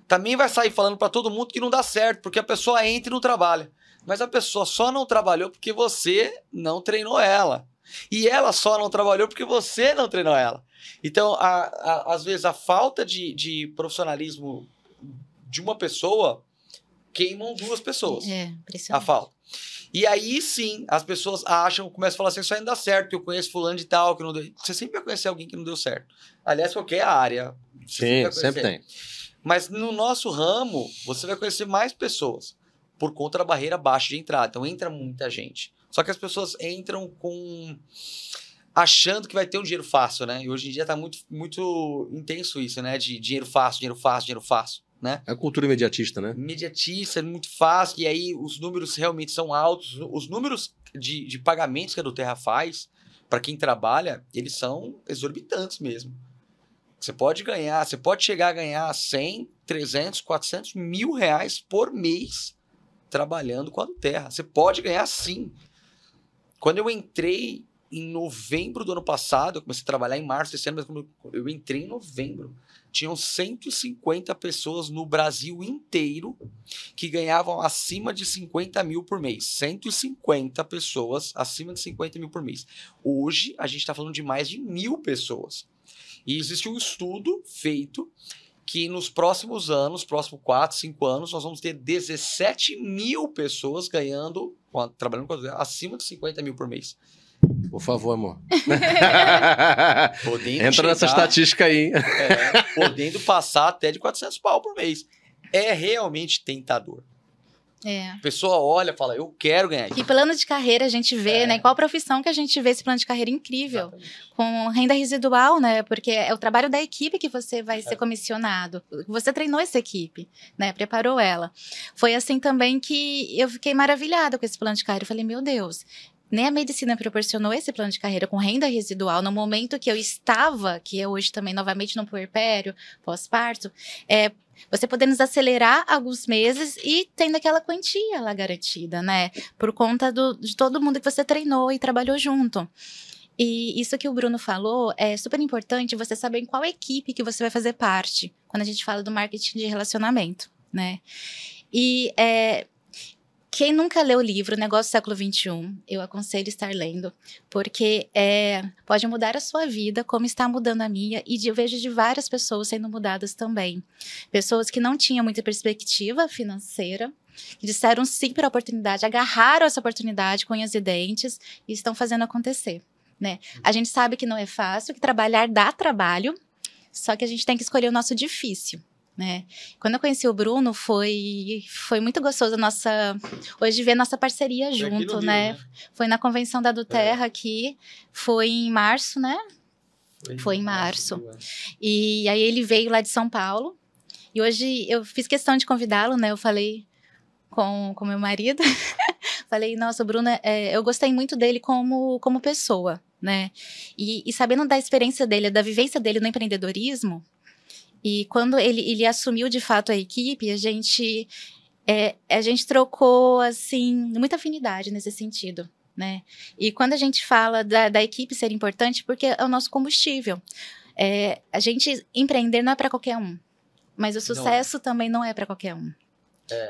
[0.08, 3.10] também vai sair falando para todo mundo que não dá certo, porque a pessoa entra
[3.10, 3.70] e não trabalha.
[4.08, 7.68] Mas a pessoa só não trabalhou porque você não treinou ela.
[8.10, 10.64] E ela só não trabalhou porque você não treinou ela.
[11.04, 14.66] Então, a, a, às vezes, a falta de, de profissionalismo
[15.50, 16.42] de uma pessoa
[17.12, 18.26] queimam duas pessoas.
[18.26, 18.50] É,
[18.90, 19.34] a falta.
[19.92, 23.14] E aí sim, as pessoas acham, começam a falar assim: isso não dá certo, que
[23.14, 24.50] eu conheço fulano de tal, que não deu.
[24.56, 26.06] Você sempre vai conhecer alguém que não deu certo.
[26.42, 27.54] Aliás, qualquer área.
[27.86, 28.80] Sim, sempre, sempre tem.
[29.44, 32.56] Mas no nosso ramo, você vai conhecer mais pessoas
[32.98, 34.48] por conta da barreira baixa de entrada.
[34.48, 35.72] Então entra muita gente.
[35.90, 37.78] Só que as pessoas entram com
[38.74, 40.42] achando que vai ter um dinheiro fácil, né?
[40.42, 42.96] E hoje em dia tá muito, muito intenso isso, né?
[42.98, 45.22] De dinheiro fácil, dinheiro fácil, dinheiro fácil, né?
[45.26, 46.34] É a cultura imediatista, né?
[46.36, 49.98] Imediatista, é muito fácil, e aí os números realmente são altos.
[50.12, 52.88] Os números de, de pagamentos que a do Terra faz,
[53.28, 56.14] para quem trabalha, eles são exorbitantes mesmo.
[57.00, 62.57] Você pode ganhar, você pode chegar a ganhar 100, 300, 400 mil reais por mês
[63.08, 64.30] trabalhando com a Terra.
[64.30, 65.52] Você pode ganhar sim.
[66.60, 70.68] Quando eu entrei em novembro do ano passado, eu comecei a trabalhar em março desse
[70.68, 72.54] ano, mas eu entrei em novembro.
[72.90, 76.36] Tinham 150 pessoas no Brasil inteiro
[76.96, 79.44] que ganhavam acima de 50 mil por mês.
[79.44, 82.66] 150 pessoas acima de 50 mil por mês.
[83.02, 85.66] Hoje, a gente está falando de mais de mil pessoas.
[86.26, 88.10] E existe um estudo feito
[88.68, 94.54] que nos próximos anos, próximos 4, 5 anos, nós vamos ter 17 mil pessoas ganhando,
[94.98, 96.94] trabalhando com acima de 50 mil por mês.
[97.70, 98.38] Por favor, amor.
[100.44, 101.90] Entra chegar, nessa estatística aí.
[101.94, 105.06] É, podendo passar até de 400 pau por mês.
[105.50, 107.02] É realmente tentador.
[107.84, 108.10] É.
[108.10, 110.04] A pessoa olha e fala, eu quero ganhar Que isso.
[110.04, 111.46] plano de carreira a gente vê, É.
[111.46, 111.58] né?
[111.60, 113.82] Qual profissão que a gente vê esse plano de carreira incrível?
[113.88, 114.28] Exatamente.
[114.34, 115.82] Com renda residual, né?
[115.84, 117.82] Porque é o trabalho da equipe que você vai É.
[117.82, 118.82] ser comissionado.
[119.06, 120.72] Você treinou essa equipe, né?
[120.72, 121.52] Preparou ela.
[121.94, 125.04] Foi assim também que eu fiquei maravilhada com esse plano de carreira.
[125.04, 125.84] Eu falei, meu Deus.
[126.30, 129.96] Nem a medicina proporcionou esse plano de carreira com renda residual no momento que eu
[129.96, 133.70] estava, que é hoje também novamente no puerpério, pós-parto,
[134.08, 134.32] é,
[134.70, 139.30] você podendo acelerar alguns meses e tendo aquela quantia lá garantida, né?
[139.58, 142.68] Por conta do- de todo mundo que você treinou e trabalhou junto.
[143.38, 147.22] E isso que o Bruno falou é super importante você saber em qual equipe que
[147.22, 150.98] você vai fazer parte quando a gente fala do marketing de relacionamento, né?
[151.72, 152.66] E é,
[153.50, 157.12] quem nunca leu o livro Negócio do Século XXI, eu aconselho estar lendo,
[157.48, 161.78] porque é, pode mudar a sua vida, como está mudando a minha, e eu vejo
[161.78, 163.82] de várias pessoas sendo mudadas também.
[164.30, 167.12] Pessoas que não tinham muita perspectiva financeira,
[167.58, 172.24] que disseram sim para a oportunidade, agarraram essa oportunidade com e dentes e estão fazendo
[172.24, 172.82] acontecer.
[173.18, 173.38] Né?
[173.64, 176.34] A gente sabe que não é fácil, que trabalhar dá trabalho,
[176.92, 178.80] só que a gente tem que escolher o nosso difícil.
[179.18, 179.46] Né?
[179.80, 183.16] Quando eu conheci o Bruno, foi, foi muito gostoso a nossa.
[183.60, 185.58] Hoje ver nossa parceria Foi junto, Rio, né?
[185.92, 187.76] Foi na convenção da do Terra aqui,
[188.12, 189.36] foi em março, né?
[190.38, 191.20] Foi em março.
[191.80, 193.76] E aí ele veio lá de São Paulo.
[194.32, 196.30] E hoje eu fiz questão de convidá-lo, né?
[196.30, 196.86] Eu falei
[197.50, 198.62] com com meu marido.
[199.50, 203.50] falei, nossa, o Bruno, é, eu gostei muito dele como, como pessoa, né?
[203.98, 207.24] E, e sabendo da experiência dele, da vivência dele no empreendedorismo,
[208.02, 211.28] e quando ele, ele assumiu de fato a equipe, a gente,
[211.86, 215.68] é, a gente trocou, assim, muita afinidade nesse sentido.
[215.96, 216.22] Né?
[216.56, 220.40] E quando a gente fala da, da equipe ser importante, porque é o nosso combustível.
[220.96, 223.38] É, a gente empreender não é para qualquer um,
[223.96, 224.22] mas o Não é.
[224.22, 225.92] sucesso também não é para qualquer um.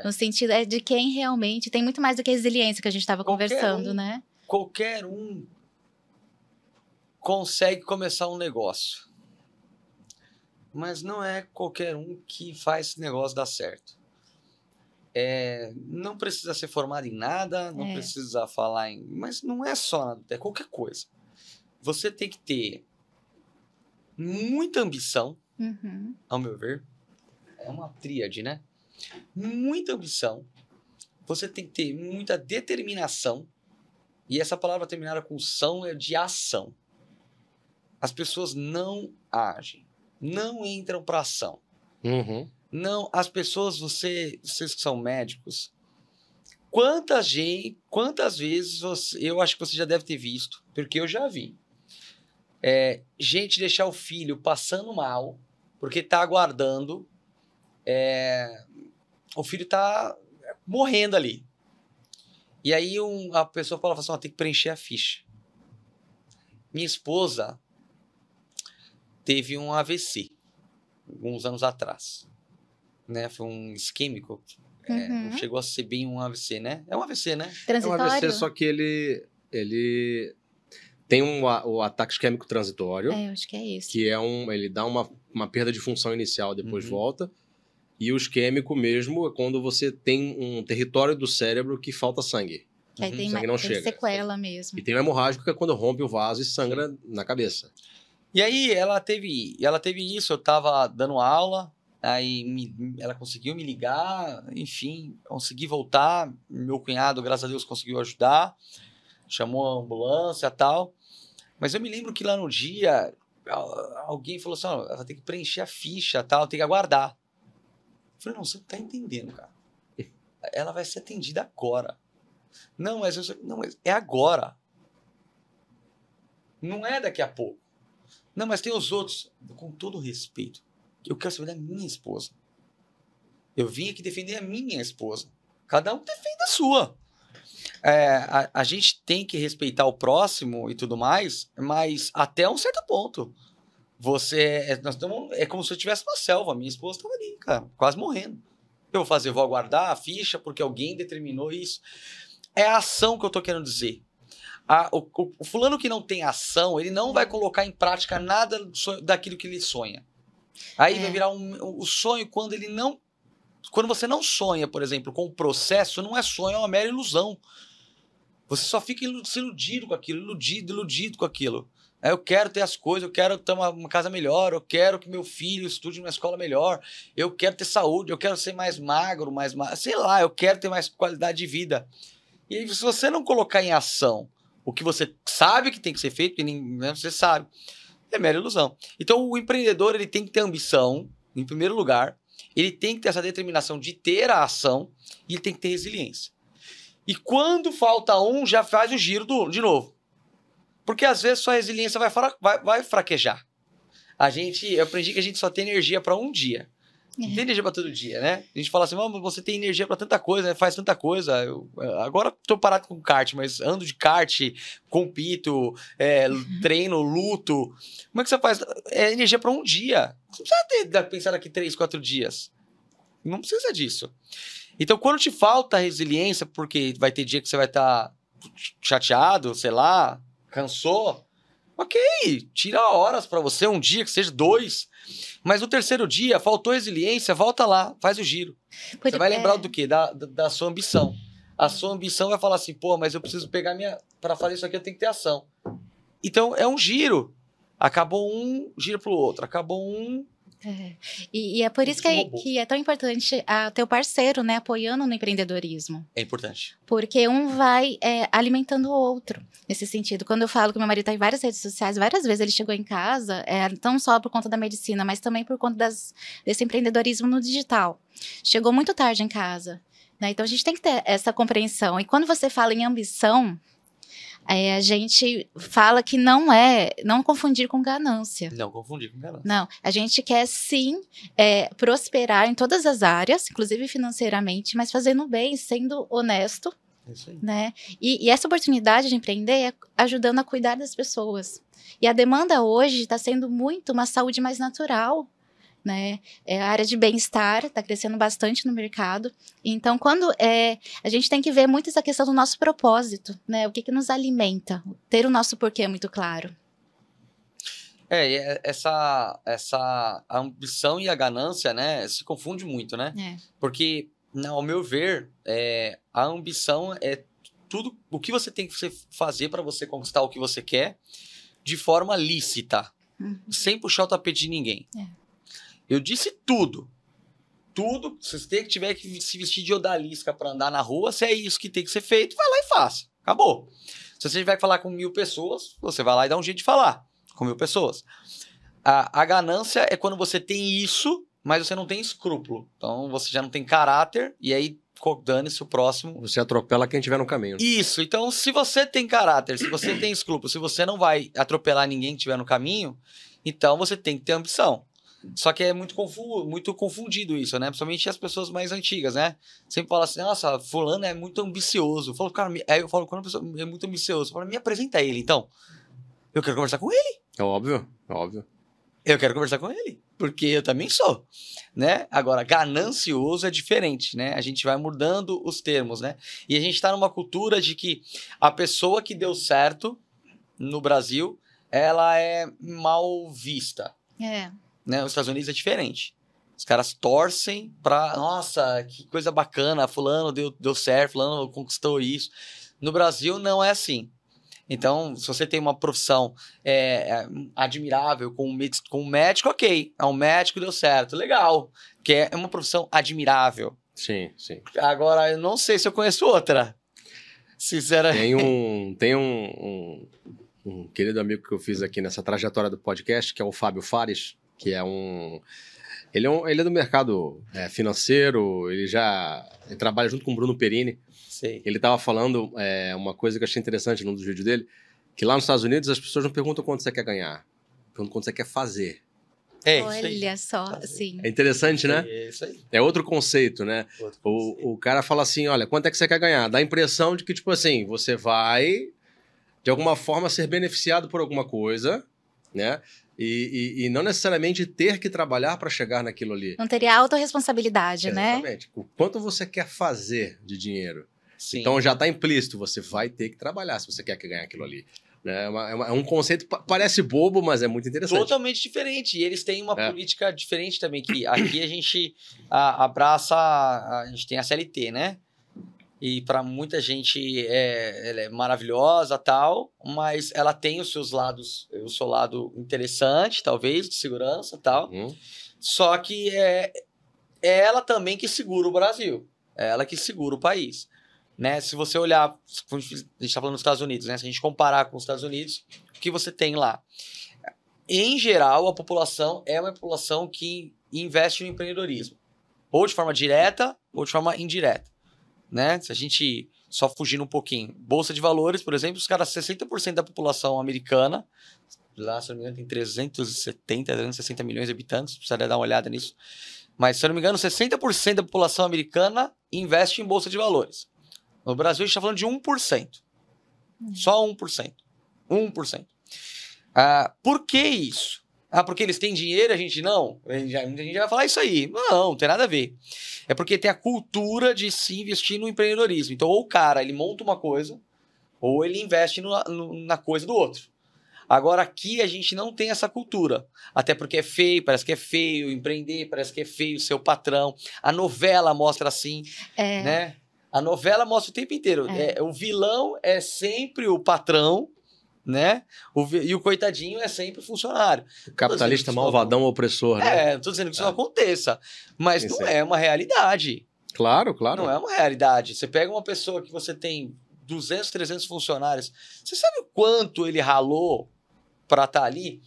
[0.05, 2.91] No sentido é de quem realmente tem muito mais do que a resiliência que a
[2.91, 3.95] gente estava conversando, um.
[3.95, 4.23] né?
[4.47, 5.47] Qualquer um
[7.21, 9.08] consegue começar um negócio.
[10.79, 13.99] Mas não é qualquer um que faz esse negócio dar certo.
[15.13, 17.95] É, não precisa ser formado em nada, não É.
[17.95, 19.03] precisa falar em.
[19.11, 21.07] Mas não é só nada, é qualquer coisa.
[21.83, 22.85] Você tem que ter
[24.17, 26.15] muita ambição, Uhum.
[26.29, 26.85] ao meu ver.
[27.59, 28.63] É uma tríade, né?
[29.35, 30.47] Muita ambição.
[31.27, 33.49] Você tem que ter muita determinação.
[34.29, 36.73] E essa palavra terminada com são é de ação.
[38.01, 39.85] As pessoas não agem,
[40.21, 41.59] não entram para ação.
[42.03, 42.49] Uhum.
[42.71, 45.73] Não, as pessoas, você, vocês que são médicos,
[46.71, 51.09] quantas, gente, quantas vezes você, eu acho que você já deve ter visto, porque eu
[51.09, 51.57] já vi.
[52.63, 55.39] É, gente deixar o filho passando mal,
[55.79, 57.09] porque tá aguardando,
[57.87, 58.65] é,
[59.37, 60.17] o filho tá
[60.67, 61.47] morrendo ali.
[62.65, 65.23] E aí um- a pessoa fala assim, tem que preencher a ficha.
[66.73, 67.59] Minha esposa
[69.29, 70.31] teve um AVC,
[71.09, 72.27] alguns anos atrás
[73.07, 73.29] né?
[73.31, 74.43] Foi um isquêmico.
[74.87, 75.25] É, Uhum.
[75.25, 76.85] não chegou a ser bem um AVC, né?
[76.89, 77.45] É um AVC, né?
[77.47, 78.05] É um Transitório?
[78.05, 80.35] AVC, só que ele, ele
[81.07, 83.91] tem um, o ataque isquêmico transitório, É, acho que é isso.
[83.91, 84.53] que é um.
[84.53, 86.91] Ele dá uma, uma perda de função inicial, depois Uhum.
[86.91, 87.31] volta.
[87.99, 92.67] E o isquêmico mesmo é quando você tem um território do cérebro que falta sangue.
[92.95, 93.83] Que aí Uhum, tem, sangue não tem chega.
[93.83, 94.79] sequela mesmo.
[94.79, 97.73] E tem o hemorrágico, que é quando rompe o vaso e sangra na cabeça.
[98.33, 103.55] E aí ela teve, ela teve isso, eu tava dando aula, aí me- ela conseguiu
[103.55, 106.33] me ligar, enfim, consegui voltar.
[106.49, 108.55] Meu cunhado, graças a Deus, conseguiu ajudar,
[109.27, 110.93] chamou a ambulância tal.
[111.59, 113.15] Mas eu me lembro que lá no dia,
[113.49, 117.17] al- alguém falou assim: ela tem que preencher a ficha tal, tem que aguardar.
[118.17, 119.51] Eu falei, não, você não tá entendendo, cara.
[120.53, 121.99] Ela vai ser atendida agora.
[122.77, 124.57] Não, mas eu, não, mas é agora.
[126.61, 127.59] Não é daqui a pouco.
[128.39, 129.33] Não, mas tem os outros.
[129.57, 130.63] Com todo respeito,
[131.05, 132.31] eu quero saber da minha esposa.
[133.57, 135.29] Eu vim aqui defender a minha esposa.
[135.67, 136.97] Cada um defende a sua.
[137.83, 142.57] É, a, a gente tem que respeitar o próximo e tudo mais, mas até um
[142.57, 143.35] certo ponto.
[143.99, 144.65] Você.
[144.69, 146.55] É, nós tamo, é como se eu estivesse na selva.
[146.55, 148.41] Minha esposa estava ali, cara, quase morrendo.
[148.93, 151.81] Eu vou fazer, vou aguardar a ficha porque alguém determinou isso.
[152.55, 154.01] É a ação que eu tô querendo dizer.
[154.69, 155.09] A- o,
[155.39, 158.61] o- fulano que não tem ação, ele não vai colocar em prática nada
[159.03, 160.05] daquilo que ele sonha.
[160.77, 161.01] Aí É.
[161.01, 163.01] vai virar um, o sonho quando ele não.
[163.71, 166.89] Quando você não sonha, por exemplo, com o processo, não é sonho, é uma mera
[166.89, 167.39] ilusão.
[168.49, 171.69] Você só fica iludido com aquilo, iludido, iludido com aquilo.
[172.01, 174.99] É, Eu quero ter as coisas, eu quero ter uma, uma casa melhor, eu quero
[174.99, 176.81] que meu filho estude numa escola melhor,
[177.17, 179.75] eu quero ter saúde, eu quero ser mais magro, mais ma...
[179.77, 181.87] sei lá, eu quero ter mais qualidade de vida.
[182.49, 184.29] E aí, se você não colocar em ação
[184.69, 187.49] o que você sabe que tem que ser feito, nem, né, você sabe,
[188.13, 188.77] é mera ilusão.
[189.01, 192.19] Então, o empreendedor ele tem que ter ambição, em primeiro lugar,
[192.55, 194.93] ele tem que ter essa determinação de ter a ação
[195.27, 196.35] e ele tem que ter resiliência.
[197.07, 199.97] E quando falta um, já faz o giro do, de novo.
[200.85, 203.47] Porque às vezes sua resiliência vai, vai, vai fraquejar.
[204.19, 206.69] A gente, eu aprendi que a gente só tem energia para um dia.
[207.19, 208.45] Não tem energia para todo dia, né?
[208.55, 210.55] A gente fala assim, "Mas você tem energia para tanta coisa, né?
[210.55, 211.45] faz tanta coisa.
[211.45, 211.69] Eu,
[212.01, 214.41] agora tô parado com kart, mas ando de kart,
[214.89, 216.29] compito, é,
[216.63, 217.75] treino, luto.
[218.13, 218.61] Como é que você faz?
[218.91, 220.15] É energia para um dia.
[220.31, 222.53] Você não precisa ter, pensar daqui três, quatro dias.
[223.25, 224.13] Não precisa disso.
[224.79, 228.15] Então, quando te falta resiliência, porque vai ter dia que você vai estar
[228.81, 231.27] chateado, sei lá, cansou,
[231.77, 232.01] ok,
[232.55, 234.89] tira horas para você, um dia, que seja dois.
[235.49, 238.55] Mas no terceiro dia, faltou resiliência, volta lá, faz o giro.
[239.01, 239.87] Por- Você vai lembrar é, do quê?
[239.87, 241.15] Da, da, da sua ambição.
[241.57, 243.97] A sua ambição vai falar assim, pô, mas eu preciso pegar minha.
[244.21, 245.47] Para fazer isso aqui, eu tenho que ter ação.
[246.23, 247.35] Então, é um giro.
[247.81, 249.43] Acabou um, gira pro outro.
[249.45, 250.27] Acabou um.
[250.65, 250.97] É.
[251.33, 254.43] E, e é por isso que é, que é tão importante a, ter o parceiro,
[254.43, 256.05] né, apoiando no empreendedorismo.
[256.17, 256.77] É importante.
[256.85, 260.25] Porque um vai é, alimentando o outro, nesse sentido.
[260.25, 262.75] Quando eu falo que meu marido está em várias redes sociais, várias vezes ele chegou
[262.75, 266.13] em casa, é, não só por conta da medicina, mas também por conta das,
[266.45, 268.01] desse empreendedorismo no digital.
[268.43, 269.81] Chegou muito tarde em casa.
[270.21, 270.31] né?
[270.31, 272.01] Então a gente tem que ter essa compreensão.
[272.01, 273.59] E quando você fala em ambição,
[274.49, 278.51] é, a gente fala que não é, não confundir com ganância.
[278.57, 279.43] Não confundir com ganância.
[279.45, 281.01] Não, a gente quer sim
[281.37, 286.75] é, prosperar em todas as áreas, inclusive financeiramente, mas fazendo bem, sendo honesto,
[287.07, 287.39] É isso aí.
[287.43, 287.73] né?
[288.01, 291.63] E, e essa oportunidade de empreender é ajudando a cuidar das pessoas.
[292.01, 295.27] E a demanda hoje está sendo muito uma saúde mais natural,
[295.85, 296.19] né?
[296.47, 299.33] É, a área de bem-estar está crescendo bastante no mercado.
[299.65, 303.67] Então, quando é, a gente tem que ver muito essa questão do nosso propósito, né?
[303.67, 304.83] O que, que nos alimenta?
[305.09, 306.55] Ter o nosso porquê muito claro.
[308.11, 313.13] É, é- essa, essa ambição e a ganância, né, se confunde muito, né?
[313.19, 313.37] É.
[313.61, 314.09] Porque,
[314.47, 317.23] ao meu ver, é, a ambição é
[317.69, 318.75] tudo o que você tem que
[319.11, 320.99] fazer para você conquistar o que você quer
[321.63, 323.39] de forma lícita, Uhum.
[323.51, 324.87] sem puxar o tapete de ninguém.
[324.97, 325.05] É.
[325.89, 326.91] Eu disse tudo.
[327.75, 328.19] Tudo.
[328.21, 331.59] Se você tiver que se vestir de odalisca para andar na rua, se é isso
[331.59, 333.07] que tem que ser feito, vai lá e faça.
[333.23, 333.69] Acabou.
[334.19, 336.59] Se você tiver que falar com mil pessoas, você vai lá e dá um jeito
[336.59, 338.03] de falar com mil pessoas.
[338.85, 342.69] A, a ganância é quando você tem isso, mas você não tem escrúpulo.
[342.77, 344.79] Então você já não tem caráter, e aí
[345.25, 346.21] dane-se o próximo.
[346.21, 347.57] Você atropela quem estiver no caminho.
[347.61, 351.87] Isso, então se você tem caráter, se você tem escrúpulo, se você não vai atropelar
[351.87, 352.99] ninguém que estiver no caminho,
[353.45, 354.85] então você tem que ter ambição.
[355.35, 357.67] Só que é muito, confu muito confundido isso, né?
[357.67, 359.37] Principalmente as pessoas mais antigas, né?
[359.69, 362.13] Sempre fala assim, nossa, fulano é muito ambicioso.
[362.13, 364.47] Eu falo, cara, me- aí eu falo, quando a pessoa é muito ambicioso, eu falo,
[364.47, 365.49] me apresenta ele, então.
[366.33, 367.19] Eu quero conversar com ele.
[367.37, 368.45] É óbvio, é óbvio.
[369.05, 371.27] Eu quero conversar com ele, porque eu também sou,
[371.75, 372.07] né?
[372.11, 374.35] Agora, ganancioso é diferente, né?
[374.35, 376.17] A gente vai mudando os termos, né?
[376.49, 378.03] E a gente está numa cultura de que
[378.41, 379.99] a pessoa que deu certo
[380.59, 381.41] no Brasil,
[381.71, 384.51] ela é mal vista, É.
[384.89, 385.05] né?
[385.05, 386.15] Os Estados Unidos é diferente.
[386.57, 392.31] Os caras torcem pra, nossa, que coisa bacana, fulano deu, deu certo, fulano conquistou isso.
[392.81, 394.11] No Brasil não é assim.
[394.69, 396.35] Então, se você tem uma profissão
[396.65, 399.95] é, é, admirável com um, médico, ok.
[399.99, 401.71] É um médico, deu certo, legal.
[402.03, 403.77] Que é uma profissão admirável.
[403.95, 404.61] Sim, sim.
[404.79, 406.77] Agora, eu não sei se eu conheço outra.
[407.57, 408.21] Sinceramente.
[408.21, 410.09] Tem um, tem um, um,
[410.67, 413.81] um querido amigo que eu fiz aqui nessa trajetória do podcast, que é o Fábio
[413.81, 415.41] Fares, que é um.
[416.13, 420.33] Ele é, um, ele é do mercado é, financeiro, ele já ele trabalha junto com
[420.33, 420.99] o Bruno Perini.
[421.29, 421.63] Sei.
[421.65, 424.67] Ele estava falando é, uma coisa que eu achei interessante num dos vídeos dele,
[425.15, 427.47] que lá nos Estados Unidos as pessoas não perguntam quanto você quer ganhar,
[427.95, 429.03] perguntam quanto você quer fazer.
[429.65, 430.17] É isso aí.
[430.17, 430.85] Olha só, Fazer.
[430.85, 431.21] assim.
[431.23, 432.05] É interessante, né?
[432.09, 432.61] É isso aí.
[432.71, 433.87] É outro conceito, né?
[434.01, 434.67] Outro conceito.
[434.67, 436.49] O, o cara fala assim: olha, quanto é que você quer ganhar?
[436.49, 438.89] Dá a impressão de que, tipo assim, você vai,
[439.63, 442.05] de alguma forma, ser beneficiado por alguma coisa,
[442.55, 442.81] né?
[443.19, 446.55] E, e- e não necessariamente ter que trabalhar para chegar naquilo ali.
[446.59, 448.35] Não teria autorresponsabilidade, né?
[448.35, 448.71] Exatamente.
[448.75, 451.07] O quanto você quer fazer de dinheiro.
[451.37, 451.61] Sim.
[451.61, 454.65] Então já está implícito, você vai ter que trabalhar se você quer que ganhar aquilo
[454.65, 454.85] ali.
[455.25, 455.45] Né?
[455.45, 458.19] É, uma- é uma- é um conceito, pa- parece bobo, mas é muito interessante.
[458.21, 459.19] Totalmente diferente.
[459.19, 459.91] E eles têm uma É.
[459.91, 462.15] política diferente também, que aqui a gente
[462.49, 465.19] a- abraça, a gente tem a CLT, né?
[466.01, 471.69] E para muita gente é, ela é maravilhosa tal, mas ela tem os seus lados,
[471.73, 474.91] o seu lado interessante, talvez, de segurança tal.
[474.91, 475.15] Uhum.
[475.59, 476.73] Só que é,
[477.43, 479.29] é ela também que segura o Brasil.
[479.57, 480.89] É ela que segura o país.
[481.37, 481.61] Né?
[481.61, 484.17] Se você olhar, a gente está falando dos Estados Unidos, né?
[484.19, 485.65] Se a gente comparar com os Estados Unidos,
[485.97, 486.83] o que você tem lá?
[487.89, 492.17] Em geral, a população é uma população que investe no empreendedorismo.
[492.71, 494.91] Ou de forma direta, ou de forma indireta.
[495.51, 495.81] Né?
[495.81, 497.75] Se a gente só fugindo um pouquinho.
[497.79, 501.27] Bolsa de valores, por exemplo, os caras, 60% da população americana,
[501.97, 505.89] lá, se não me engano, tem 370, 360 milhões de habitantes, precisaria dar uma olhada
[505.89, 506.15] nisso.
[506.77, 510.89] Mas, se eu não me engano, 60% da população americana investe em bolsa de valores.
[511.45, 513.03] No Brasil, a gente está falando de 1%.
[513.95, 514.75] Só 1%.
[515.31, 515.87] 1%.
[516.75, 518.23] Ah, por que isso?
[518.51, 520.21] Ah, porque eles têm dinheiro a gente não?
[520.27, 521.67] A gente, vai falar isso aí.
[521.67, 522.75] Não, não tem nada a ver.
[523.29, 526.15] É porque tem a cultura de se investir no empreendedorismo.
[526.15, 527.79] Então, ou o cara, ele monta uma coisa,
[528.41, 530.63] ou ele investe no- no- na coisa do outro.
[531.29, 533.47] Agora, aqui a gente não tem essa cultura.
[533.75, 536.99] Até porque é feio, parece que é feio, empreender parece que é feio, ser o
[537.01, 537.55] patrão.
[537.83, 539.23] A novela mostra assim,
[539.55, 540.17] É, né?
[540.51, 541.87] A novela mostra o tempo inteiro.
[541.91, 542.15] É.
[542.17, 544.71] É, o vilão é sempre o patrão,
[545.29, 545.63] né?
[545.95, 548.03] O e o coitadinho é sempre funcionário.
[548.27, 550.31] O capitalista Isso, malvadão opressor, né?
[550.31, 551.61] É, não tô dizendo que isso não aconteça,
[551.99, 552.45] mas Sim, não sim.
[552.45, 553.67] é uma realidade.
[553.93, 554.63] Claro, claro.
[554.63, 555.55] Não é uma realidade.
[555.55, 558.91] Você pega uma pessoa que você tem 200, 300 funcionários,
[559.23, 561.11] você sabe o quanto ele ralou
[561.67, 562.41] para estar ali?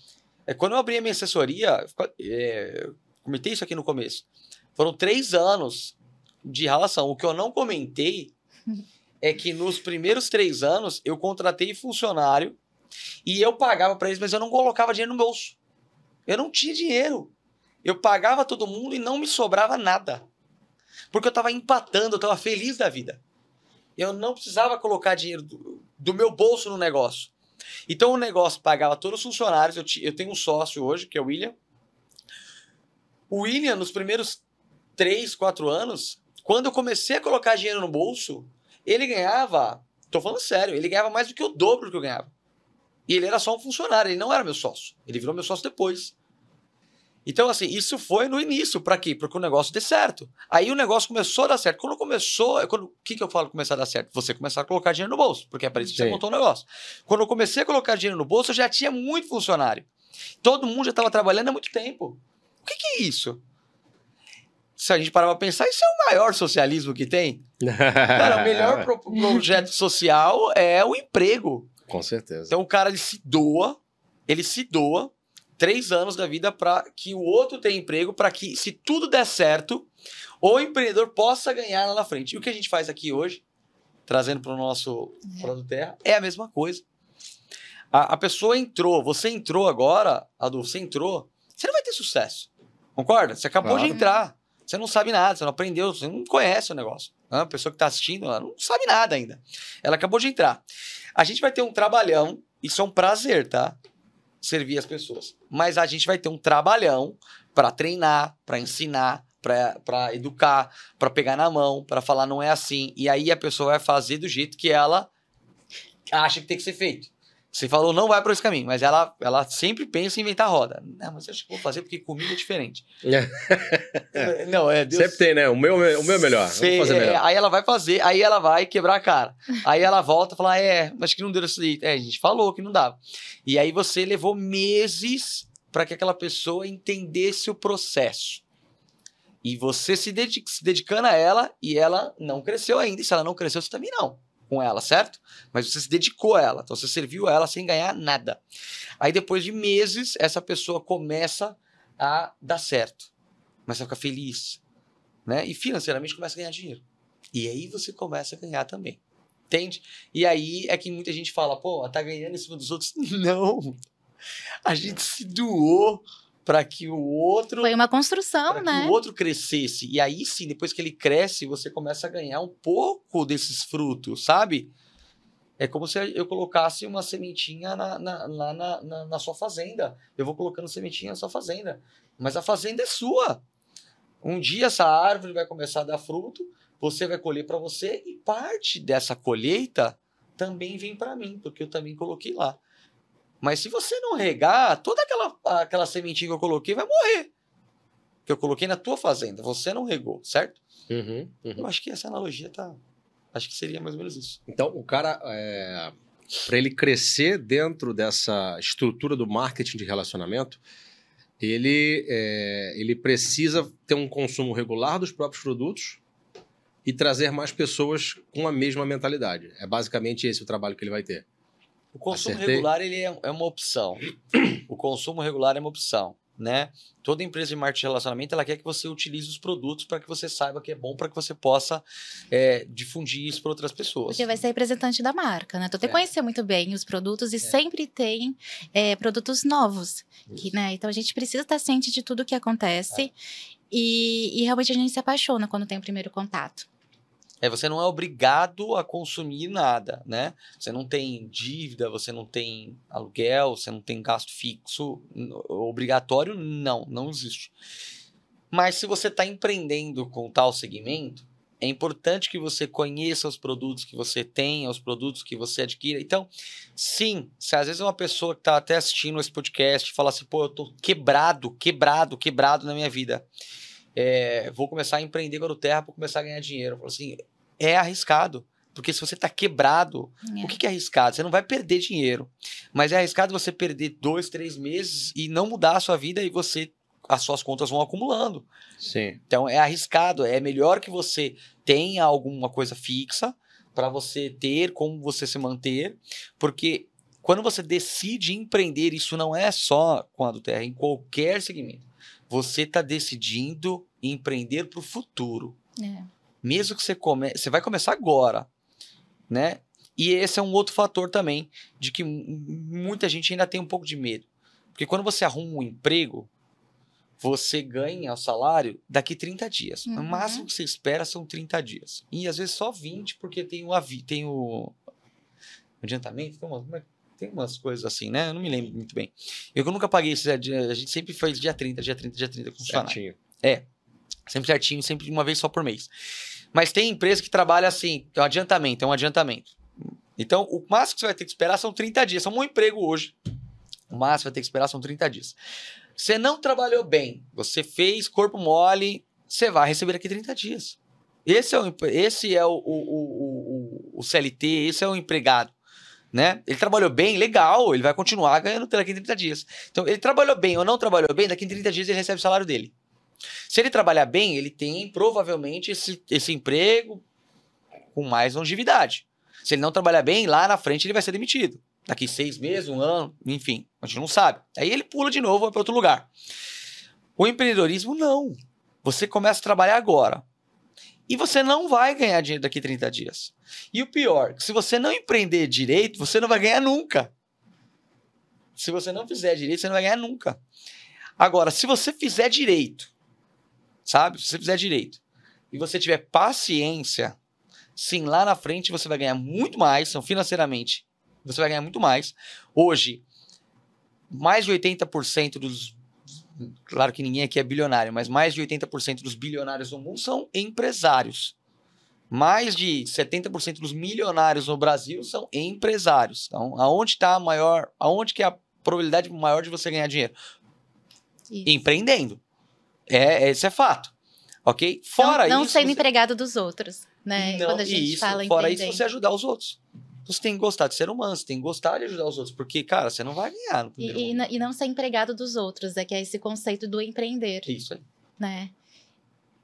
[0.47, 1.85] É, quando eu abri a minha assessoria,
[2.19, 4.25] é, eu comentei isso aqui no começo,
[4.73, 5.95] foram três anos
[6.43, 7.07] de relação.
[7.07, 8.31] O que eu não comentei
[9.21, 12.57] é que nos primeiros três anos eu contratei funcionário
[13.25, 15.55] e eu pagava para eles, mas eu não colocava dinheiro no bolso.
[16.25, 17.31] Eu não tinha dinheiro.
[17.83, 20.23] Eu pagava todo mundo e não me sobrava nada.
[21.11, 23.21] Porque eu estava empatando, eu estava feliz da vida.
[23.97, 27.31] Eu não precisava colocar dinheiro do, do meu bolso no negócio.
[27.87, 29.77] Então o negócio pagava todos os funcionários.
[29.77, 31.53] Eu, eu tenho um sócio hoje, que é o William.
[33.29, 34.43] O William, nos primeiros
[34.95, 38.45] três, quatro anos, quando eu comecei a colocar dinheiro no bolso,
[38.85, 42.01] ele ganhava, tô falando sério, ele ganhava mais do que o dobro do que eu
[42.01, 42.31] ganhava.
[43.11, 44.95] E ele era só um funcionário, ele não era meu sócio.
[45.05, 46.15] Ele virou meu sócio depois.
[47.25, 48.79] Então, assim, isso foi no início.
[48.79, 49.13] Pra quê?
[49.13, 50.29] Para que o negócio dê certo.
[50.49, 51.77] Aí o negócio começou a dar certo.
[51.79, 52.59] Quando começou.
[52.61, 54.09] é Quando, o que, que eu falo começar a dar certo?
[54.13, 56.09] Você começar a colocar dinheiro no bolso, porque é para isso que você Sim.
[56.09, 56.65] montou o negócio.
[57.05, 59.85] Quando eu comecei a colocar dinheiro no bolso, eu já tinha muito funcionário.
[60.41, 62.17] Todo mundo já estava trabalhando há muito tempo.
[62.61, 63.41] O que, que é isso?
[64.75, 67.45] Se a gente parar pra pensar, isso é o maior socialismo que tem.
[67.77, 71.69] Cara, o melhor pro- projeto social é o emprego.
[71.91, 72.45] Com certeza.
[72.47, 73.79] Então o cara ele se doa,
[74.27, 75.11] ele se doa
[75.57, 79.25] três anos da vida para que o outro tenha emprego, para que, se tudo der
[79.25, 79.87] certo,
[80.41, 82.33] o empreendedor possa ganhar lá na frente.
[82.33, 83.43] E o que a gente faz aqui hoje,
[84.05, 86.81] trazendo para o nosso Produto Terra, é a mesma coisa.
[87.91, 92.49] A, a pessoa entrou, você entrou agora, Adu, você entrou, você não vai ter sucesso.
[92.95, 93.35] Concorda?
[93.35, 93.85] Você acabou Claro.
[93.87, 94.35] de entrar.
[94.65, 97.11] Você não sabe nada, você não aprendeu, você não conhece o negócio.
[97.29, 99.41] A pessoa que está assistindo, ela não sabe nada ainda.
[99.83, 100.63] Ela acabou de entrar.
[101.15, 103.77] A gente vai ter um trabalhão, isso é um prazer, tá?
[104.41, 105.35] Servir as pessoas.
[105.49, 107.17] Mas a gente vai ter um trabalhão
[107.53, 112.93] para treinar, para ensinar, para educar, para pegar na mão, para falar não é assim.
[112.95, 115.09] E aí a pessoa vai fazer do jeito que ela
[116.11, 117.07] acha que tem que ser feito.
[117.51, 120.81] Você falou, não vai por esse caminho, mas ela, ela sempre pensa em inventar roda.
[120.97, 122.85] Não, mas eu acho que vou fazer porque comigo é diferente.
[124.47, 125.03] não, é Deus.
[125.03, 125.49] Sempre tem, né?
[125.49, 126.47] O meu, o meu é melhor.
[126.49, 127.21] Sei, fazer é, melhor.
[127.21, 129.35] aí ela vai fazer, aí ela vai quebrar a cara.
[129.65, 131.61] Aí ela volta e fala: É, acho que não deu isso.
[131.81, 132.97] É, a gente falou que não dava.
[133.45, 138.41] E aí você levou meses para que aquela pessoa entendesse o processo.
[139.43, 140.13] E você se,
[140.47, 143.01] se dedicando a ela e ela não cresceu ainda.
[143.01, 144.17] E se ela não cresceu, você também não.
[144.51, 145.17] Com ela, certo?
[145.53, 146.61] Mas você se dedicou a ela.
[146.61, 148.41] Então você serviu a ela sem ganhar nada.
[148.99, 151.57] Aí depois de meses, essa pessoa começa
[151.97, 153.13] a dar certo.
[153.63, 154.61] Começa a ficar feliz
[155.25, 155.45] né?
[155.45, 156.83] E financeiramente começa a ganhar dinheiro.
[157.33, 158.99] E aí você começa a ganhar também.
[159.45, 159.81] Entende?
[160.13, 162.93] E aí é que muita gente fala, pô, tá ganhando em cima dos outros.
[163.11, 163.75] Não!
[164.63, 166.03] A gente se doou
[166.43, 167.61] para que o outro.
[167.61, 168.81] Foi uma construção, Para né?
[168.81, 169.87] que o outro crescesse.
[169.89, 174.23] E aí sim, depois que ele cresce, você começa a ganhar um pouco desses frutos,
[174.23, 174.71] sabe?
[175.57, 179.95] É como se eu colocasse uma sementinha na, na, lá na, na, na sua fazenda.
[180.17, 181.79] Eu vou colocando sementinha na sua fazenda.
[182.17, 183.43] Mas a fazenda é sua.
[184.23, 186.43] Um dia essa árvore vai começar a dar fruto,
[186.79, 189.97] você vai colher para você e parte dessa colheita
[190.35, 192.57] também vem para mim, porque eu também coloquei lá.
[193.41, 197.31] Mas se você não regar, toda aquela, aquela sementinha que eu coloquei vai morrer.
[198.23, 200.61] Que eu coloquei na tua fazenda, você não regou, certo?
[200.89, 201.53] Uhum, uhum.
[201.57, 202.73] Eu acho que essa analogia tá.
[203.33, 204.41] Acho que seria mais ou menos isso.
[204.47, 205.91] Então, o cara, é,
[206.45, 210.59] para ele crescer dentro dessa estrutura do marketing de relacionamento,
[211.41, 215.99] ele, é, ele precisa ter um consumo regular dos próprios produtos
[216.85, 219.51] e trazer mais pessoas com a mesma mentalidade.
[219.59, 221.25] É basicamente esse o trabalho que ele vai ter.
[221.93, 222.55] O consumo Acertei.
[222.55, 223.97] regular ele é, é uma opção.
[224.67, 226.71] O consumo regular é uma opção, né?
[227.03, 230.07] Toda empresa de marketing de relacionamento ela quer que você utilize os produtos para que
[230.07, 231.83] você saiba que é bom para que você possa
[232.29, 234.15] é, difundir isso para outras pessoas.
[234.15, 235.65] Porque vai ser representante da marca, né?
[235.65, 235.97] Então tem que É.
[235.99, 238.35] conhecer muito bem os produtos e sempre tem
[238.73, 240.05] é, produtos novos.
[240.37, 240.73] que, né?
[240.73, 243.11] Então a gente precisa estar ciente de tudo que acontece.
[243.71, 246.67] E, e realmente a gente se apaixona quando tem o primeiro contato.
[247.41, 250.33] É, você não é obrigado a consumir nada, né?
[250.59, 255.01] Você não tem dívida, você não tem aluguel, você não tem gasto fixo
[255.49, 257.51] obrigatório, não, não existe.
[258.51, 261.25] Mas se você está empreendendo com tal segmento,
[261.61, 266.01] é importante que você conheça os produtos que você tem, os produtos que você adquira.
[266.01, 266.27] Então,
[266.75, 270.43] sim, se às vezes uma pessoa que está até assistindo esse podcast fala assim, pô,
[270.43, 273.25] eu tô quebrado, quebrado, quebrado na minha vida.
[273.95, 276.75] É, vou começar a empreender com a terra para começar a ganhar dinheiro.
[276.75, 277.15] Eu falo assim,
[277.65, 278.45] é arriscado.
[278.73, 280.45] Porque se você está quebrado, É.
[280.45, 281.15] o que, que é arriscado?
[281.15, 282.29] Você não vai perder dinheiro.
[282.73, 286.29] Mas é arriscado você perder dois, três meses e não mudar a sua vida e
[286.29, 286.71] você.
[287.09, 288.45] As suas contas vão acumulando.
[288.79, 289.19] Sim.
[289.27, 290.23] Então é arriscado.
[290.25, 291.35] É melhor que você
[291.65, 293.35] tenha alguma coisa fixa
[293.75, 295.97] para você ter como você se manter.
[296.39, 296.87] Porque
[297.21, 301.85] quando você decide empreender, isso não é só com a do Terra, em qualquer segmento.
[302.29, 306.03] Você está decidindo empreender para o futuro É.
[306.41, 307.31] mesmo que você come...
[307.35, 308.47] você vai começar agora,
[309.29, 309.59] né?
[309.97, 313.65] E esse é um outro fator também de que mu- muita gente ainda tem um
[313.65, 314.25] pouco de medo.
[314.71, 316.29] Porque quando você arruma um emprego,
[317.19, 319.85] você ganha o salário daqui 30 dias.
[319.85, 320.03] O Uhum.
[320.03, 322.03] máximo que você espera são 30 dias.
[322.11, 324.01] E às vezes só 20, porque tem o avi...
[324.01, 324.73] tem o
[325.83, 326.83] adiantamento, tem umas, é-
[327.17, 328.29] tem umas coisas assim, né?
[328.29, 329.11] Eu não me lembro muito bem.
[329.53, 332.51] Eu nunca paguei esse dia, a gente sempre fez dia 30, dia 30, dia 30
[332.51, 332.89] com funcionário.
[332.91, 333.15] Certinho.
[334.27, 335.89] Sempre certinho, sempre uma vez só por mês.
[336.53, 339.51] Mas tem empresa que trabalha assim, é um adiantamento, é um adiantamento.
[340.17, 342.23] Então, o máximo que você vai ter que esperar são 30 dias.
[342.23, 343.15] São um emprego hoje.
[343.89, 345.35] O máximo que vai ter que esperar são 30 dias.
[345.95, 350.79] Você não trabalhou bem, você fez corpo mole, você vai receber daqui 30 dias.
[351.25, 355.53] Esse é o, esse é o, o, o, o, CLT, esse é o empregado.
[356.11, 356.41] Né?
[356.45, 359.45] Ele trabalhou bem, legal, ele vai continuar ganhando daqui 30 dias.
[359.69, 362.45] Então, ele trabalhou bem ou não trabalhou bem, daqui 30 dias ele recebe o salário
[362.45, 362.73] dele.
[363.49, 367.03] Se ele trabalhar bem, ele tem provavelmente esse, esse emprego
[367.93, 369.05] com mais longevidade.
[369.43, 371.59] Se ele não trabalhar bem, lá na frente ele vai ser demitido.
[371.87, 374.39] Daqui seis meses, um ano, enfim, a gente não sabe.
[374.57, 376.09] Aí ele pula de novo, vai para outro lugar.
[377.17, 378.33] O empreendedorismo, não.
[378.83, 380.23] Você começa a trabalhar agora.
[381.09, 383.33] E você não vai ganhar dinheiro daqui 30 dias.
[383.73, 387.13] E o pior, se você não empreender direito, você não vai ganhar nunca.
[388.55, 390.39] Se você não fizer direito, você não vai ganhar nunca.
[391.17, 392.93] Agora, se você fizer direito,
[393.91, 394.21] sabe?
[394.21, 394.99] Se você fizer direito
[395.51, 397.17] e você tiver paciência,
[397.75, 400.85] sim, lá na frente você vai ganhar muito mais, então, financeiramente,
[401.25, 402.15] você vai ganhar muito mais.
[402.55, 403.03] Hoje,
[404.09, 405.75] mais de 80% dos.
[406.65, 410.29] Claro que ninguém aqui é bilionário, mas mais de 80% dos bilionários do mundo são
[410.33, 411.35] empresários.
[412.09, 416.27] Mais de 70% dos milionários no Brasil são empresários.
[416.27, 417.69] Então, aonde está a maior.
[417.77, 420.13] Aonde que é a probabilidade maior de você ganhar dinheiro?
[421.29, 421.43] Isso.
[421.47, 422.19] empreendendo.
[422.91, 423.89] É, esse é fato.
[424.43, 424.81] Ok?
[424.83, 425.53] Fora não, não isso.
[425.53, 427.37] sendo você- empregado dos outros, né?
[427.37, 428.69] Não, Quando a gente isso, fala fora empreendendo.
[428.69, 429.61] isso, você ajudar os outros.
[430.07, 432.35] Você tem que gostar de ser humano, você tem que gostar de ajudar os outros,
[432.35, 435.35] porque, cara, você não vai ganhar no primeiro E, e, e não ser empregado dos
[435.35, 437.81] outros, é que é esse conceito do empreender, Isso aí.
[438.19, 438.49] né?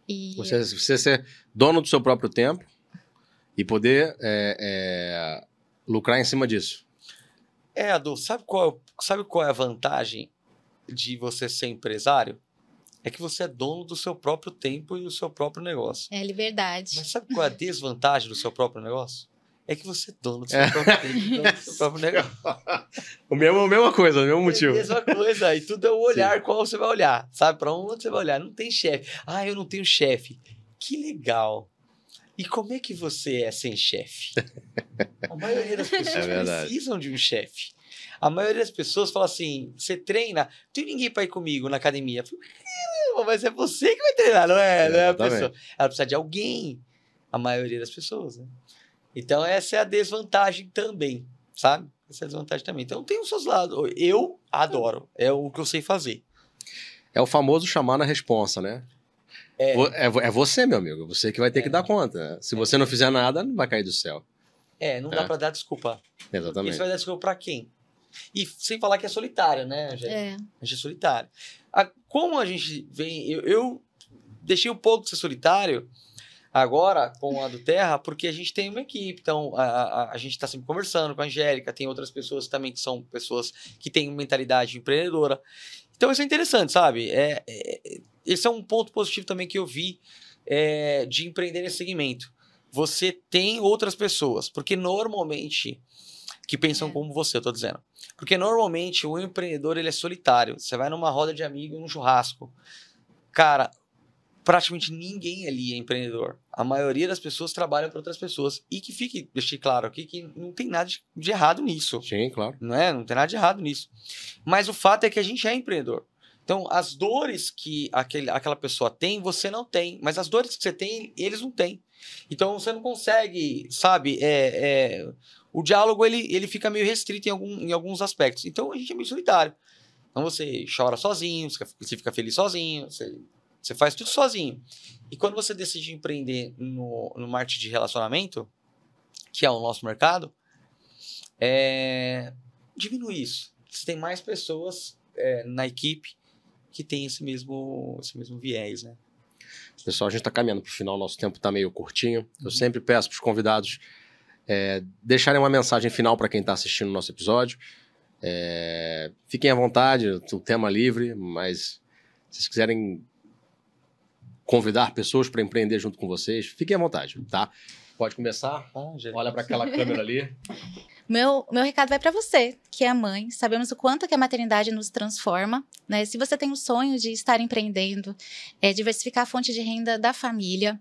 [0.10, 2.66] E Você, você ser dono do seu próprio tempo
[3.56, 5.48] e poder é, é,
[5.88, 6.86] lucrar em cima disso.
[7.76, 10.32] É, Adu, sabe qual, sabe qual é a vantagem
[10.90, 12.42] de você ser empresário?
[13.04, 16.08] É que você é dono do seu próprio tempo e do seu próprio negócio.
[16.12, 16.94] é liberdade.
[16.96, 19.28] Mas sabe qual é a desvantagem do seu próprio negócio?
[19.70, 22.32] É que você é dono do seu próprio tempo e dono do seu próprio negócio.
[23.30, 24.74] O mesmo, a mesma coisa, o mesmo É a motivo.
[24.74, 25.56] mesma coisa.
[25.56, 27.28] E tudo é o olhar, qual você vai olhar.
[27.34, 27.60] Sabe?
[27.60, 28.40] Pra onde você vai olhar.
[28.40, 29.10] Não tem chefe.
[29.26, 30.40] Ah, eu não tenho chefe.
[30.80, 31.70] Que legal.
[32.38, 34.34] E como é que você é sem chefe?
[35.30, 37.72] A maioria das pessoas É precisam de um chefe.
[38.20, 41.78] A maioria das pessoas fala assim: você treina, não tem ninguém pra ir comigo na
[41.78, 42.24] academia.
[43.10, 44.90] Eu falo, mas é você que vai treinar, não é?
[44.90, 45.52] Não é a pessoa.
[45.78, 46.82] Ela precisa de alguém.
[47.32, 48.46] A maioria das pessoas, né?
[49.16, 51.90] Então, essa é a desvantagem também, sabe?
[52.10, 52.84] Essa é a desvantagem também.
[52.86, 53.92] Então, tem os seus lados.
[53.98, 55.10] Eu adoro.
[55.16, 56.24] É o que eu sei fazer.
[57.14, 58.84] É o famoso chamar na responsa, né?
[59.60, 59.74] É.
[59.74, 61.06] É, é você, meu amigo.
[61.08, 61.62] Você que vai ter É.
[61.64, 62.38] que dar conta.
[62.42, 64.24] Se você não fizer nada, não vai cair do céu.
[64.80, 65.16] É, não É.
[65.16, 66.00] dá pra dar desculpa.
[66.18, 66.74] Porque Exatamente.
[66.74, 67.70] você vai dar desculpa pra quem?
[68.34, 70.20] E sem falar que é solitário, né, Angélica?
[70.20, 70.38] É.
[70.62, 71.30] A gente é solitário.
[71.72, 73.30] A- como a gente vem.
[73.30, 73.82] Eu, eu
[74.42, 75.90] deixei um pouco de ser solitário
[76.54, 79.20] agora com a do Terra, porque a gente tem uma equipe.
[79.22, 82.72] Então, a, a, a gente está sempre conversando com a Angélica, tem outras pessoas também
[82.72, 85.40] que são pessoas que têm mentalidade empreendedora.
[85.96, 87.10] Então, isso é interessante, sabe?
[87.12, 90.00] É, é- esse é um ponto positivo também que eu vi
[90.46, 92.32] é, de empreender nesse segmento.
[92.72, 95.80] Você tem outras pessoas, porque normalmente
[96.48, 96.92] que pensam É.
[96.92, 97.80] como você, eu tô dizendo.
[98.16, 100.58] Porque normalmente o empreendedor ele é solitário.
[100.60, 102.52] Você vai numa roda de amigos, num churrasco.
[103.32, 103.70] Cara,
[104.44, 106.40] praticamente ninguém ali é empreendedor.
[106.54, 108.64] A maioria das pessoas trabalham para outras pessoas.
[108.72, 112.02] E que fique, deixei claro aqui, que não tem nada de- de errado nisso.
[112.02, 112.56] Sim, claro.
[112.62, 112.94] Não é?
[112.94, 113.90] Não tem nada de errado nisso.
[114.46, 116.06] Mas o fato é que a gente é empreendedor.
[116.44, 120.00] Então, as dores que aquele, aquela pessoa tem, você não tem.
[120.02, 121.84] Mas as dores que você tem, eles não têm.
[122.32, 124.18] Então, você não consegue, sabe?
[124.22, 125.10] É, é,
[125.58, 128.46] o diálogo, ele, ele fica meio restrito em, algum, em alguns aspectos.
[128.46, 129.56] Então, a gente é meio solitário.
[130.12, 133.20] Então, você chora sozinho, você fica- feliz sozinho, você,
[133.60, 134.64] você faz tudo sozinho.
[135.10, 138.48] E quando você decide empreender no, no marketing de relacionamento,
[139.34, 140.32] que é o nosso mercado,
[141.40, 142.32] é,
[142.76, 143.52] diminui isso.
[143.68, 146.16] Você tem mais pessoas é, na equipe
[146.72, 148.96] que tem esse mesmo, esse mesmo viés, né?
[149.84, 152.20] Pessoal, a gente está caminhando para o final, nosso tempo está meio curtinho.
[152.20, 152.46] Uhum.
[152.46, 153.80] Eu sempre peço para os convidados
[154.48, 157.58] é, deixarem uma mensagem final para quem está assistindo o nosso episódio.
[158.22, 161.82] É, fiquem à vontade, o tema é livre, mas
[162.30, 163.04] se vocês quiserem
[164.46, 167.52] convidar pessoas para empreender junto com vocês, fiquem à vontade, tá?
[167.98, 168.70] Pode começar.
[169.14, 170.34] Olha para aquela câmera ali.
[171.10, 173.32] Meu, meu recado vai para você, que é mãe.
[173.32, 175.66] Sabemos o quanto que a maternidade nos transforma.
[175.88, 176.04] Né?
[176.04, 178.14] Se você tem o sonho de estar empreendendo,
[178.62, 180.78] é, diversificar a fonte de renda da família,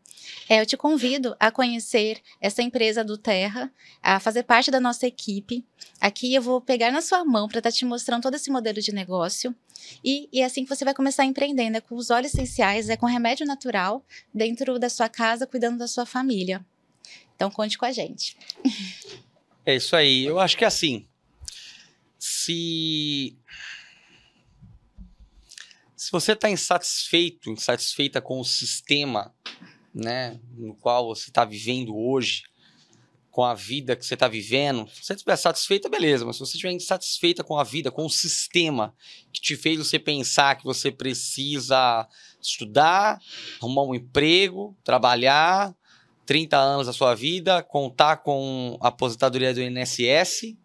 [0.48, 3.72] é, eu te convido a conhecer essa empresa do Terra,
[4.02, 5.64] a fazer parte da nossa equipe.
[6.00, 8.92] Aqui eu vou pegar na sua mão para estar te mostrando todo esse modelo de
[8.92, 9.54] negócio.
[10.02, 12.96] E, e é assim que você vai começar empreendendo, é com os óleos essenciais, é
[12.96, 14.04] com remédio natural,
[14.34, 16.66] dentro da sua casa, cuidando da sua família.
[17.36, 18.36] Então conte com a gente.
[19.66, 20.24] É isso aí.
[20.24, 21.08] Eu acho que é assim.
[22.16, 23.36] Se.
[25.96, 29.34] Se você está insatisfeito, insatisfeita com o sistema,
[29.92, 32.44] né, no qual você está vivendo hoje,
[33.28, 36.52] com a vida que você está vivendo, se você estiver satisfeita, beleza, mas se você
[36.52, 38.94] estiver insatisfeita com a vida, com o sistema
[39.32, 42.08] que te fez você pensar que você precisa
[42.40, 43.20] estudar,
[43.60, 45.74] arrumar um emprego, trabalhar,
[46.26, 50.56] 30 anos da sua vida, contar com a aposentadoria do INSS,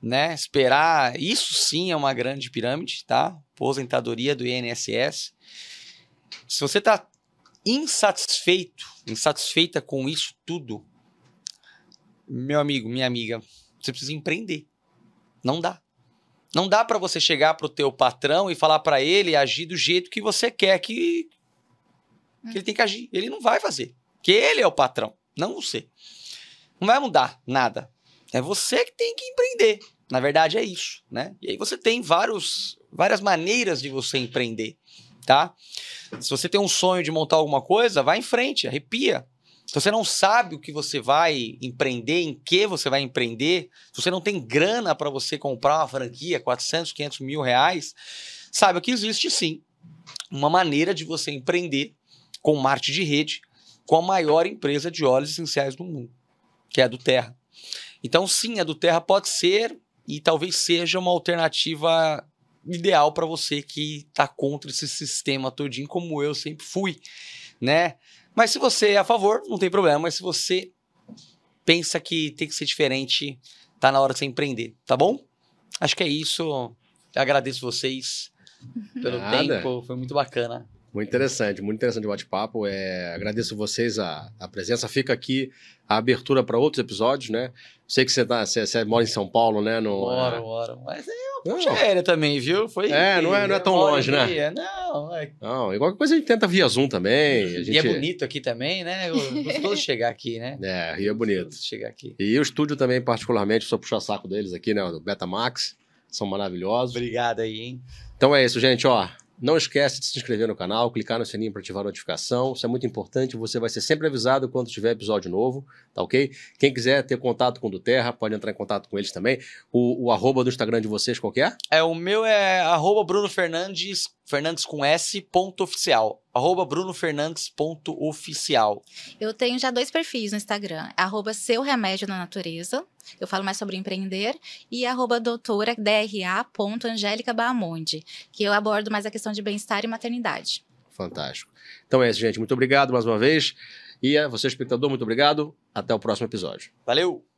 [0.00, 0.32] né?
[0.32, 3.36] Esperar, isso sim é uma grande pirâmide, tá?
[3.54, 5.34] Aposentadoria do INSS.
[6.48, 7.06] Se você está
[7.66, 10.86] insatisfeito, insatisfeita com isso tudo,
[12.26, 13.42] meu amigo, minha amiga,
[13.80, 14.66] você precisa empreender.
[15.44, 15.82] Não dá.
[16.54, 20.10] Não dá para você chegar pro teu patrão e falar para ele agir do jeito
[20.10, 21.28] que você quer que,
[22.50, 23.08] que ele tem que agir.
[23.12, 23.94] Ele não vai fazer.
[24.22, 25.88] Que ele é o patrão, não você.
[26.80, 27.90] Não vai mudar nada.
[28.32, 29.78] É você que tem que empreender.
[30.10, 31.34] Na verdade é isso, né?
[31.40, 34.76] E aí você tem vários, várias maneiras de você empreender,
[35.24, 35.54] tá?
[36.20, 39.24] Se você tem um sonho de montar alguma coisa, vai em frente, arrepia.
[39.70, 44.02] Se você não sabe o que você vai empreender, em que você vai empreender, se
[44.02, 47.94] você não tem grana para você comprar uma franquia, 400, 500 mil reais,
[48.50, 49.62] saiba que existe sim
[50.28, 51.94] uma maneira de você empreender
[52.42, 53.40] com marketing de rede,
[53.86, 56.10] com a maior empresa de óleos essenciais do mundo,
[56.68, 57.36] que é a do Terra.
[58.02, 62.26] Então, sim, a do Terra pode ser e talvez seja uma alternativa
[62.66, 67.00] ideal para você que está contra esse sistema todinho, como eu sempre fui,
[67.60, 67.96] né?
[68.34, 69.98] Mas se você é a favor, não tem problema.
[69.98, 70.70] Mas se você
[71.64, 73.38] pensa que tem que ser diferente,
[73.78, 75.18] tá na hora de você empreender, tá bom?
[75.80, 76.42] Acho que é isso.
[76.42, 78.30] Eu agradeço vocês
[78.94, 79.56] pelo Nada.
[79.56, 80.68] tempo, foi muito bacana.
[80.92, 82.66] Muito interessante, muito interessante o bate-papo.
[82.66, 84.88] É, agradeço vocês a, a presença.
[84.88, 85.50] Fica aqui
[85.88, 87.52] a abertura para outros episódios, né?
[87.86, 89.78] Sei que você, tá, você, você mora em São Paulo, né?
[89.80, 90.76] No, Bora, bora.
[90.84, 91.12] Mas é
[91.52, 92.68] uma aérea também, viu?
[92.68, 94.26] Foi É, não é- não é tão longe, né?
[94.26, 94.50] meia.
[94.50, 97.44] Não, é não, igual coisa a gente tenta via Zoom também.
[97.44, 99.10] A gente, E é bonito aqui também, né?
[99.10, 100.58] Gostoso de chegar aqui, né?
[100.62, 101.54] É, Rio é bonito.
[101.54, 102.14] Chegar aqui.
[102.18, 104.82] E o estúdio também, particularmente, só puxar saco deles aqui, né?
[104.90, 105.76] Do Betamax.
[106.08, 106.94] São maravilhosos.
[106.96, 107.80] Obrigado aí, hein?
[108.16, 109.08] Então é isso, gente, ó.
[109.40, 112.52] Não esquece de se inscrever no canal, clicar no sininho para ativar a notificação.
[112.52, 113.36] Isso é muito importante.
[113.36, 116.30] Você vai ser sempre avisado quando tiver episódio novo, tá ok?
[116.58, 119.38] Quem quiser ter contato com o do Terra, pode entrar em contato com eles também.
[119.72, 121.56] O, o arroba do Instagram de vocês, qual é?
[121.70, 126.22] É, o meu é arroba Bruno Fernandes Fernandes com S, ponto oficial.
[126.32, 128.80] Arroba brunofernandes.oficial.
[129.20, 130.88] Eu tenho já dois perfis no Instagram.
[130.96, 132.86] Arroba Seu Remédio na Natureza.
[133.18, 134.38] Eu falo mais sobre empreender.
[134.70, 136.46] E arroba doutora DRA.
[136.84, 140.64] Angélica Bahamonde, que eu abordo mais a questão de bem-estar e maternidade.
[140.90, 141.52] Fantástico.
[141.88, 142.38] Então é isso, gente.
[142.38, 143.56] Muito obrigado mais uma vez.
[144.00, 145.52] E a você, espectador, muito obrigado.
[145.74, 146.70] Até o próximo episódio.
[146.86, 147.28] Valeu!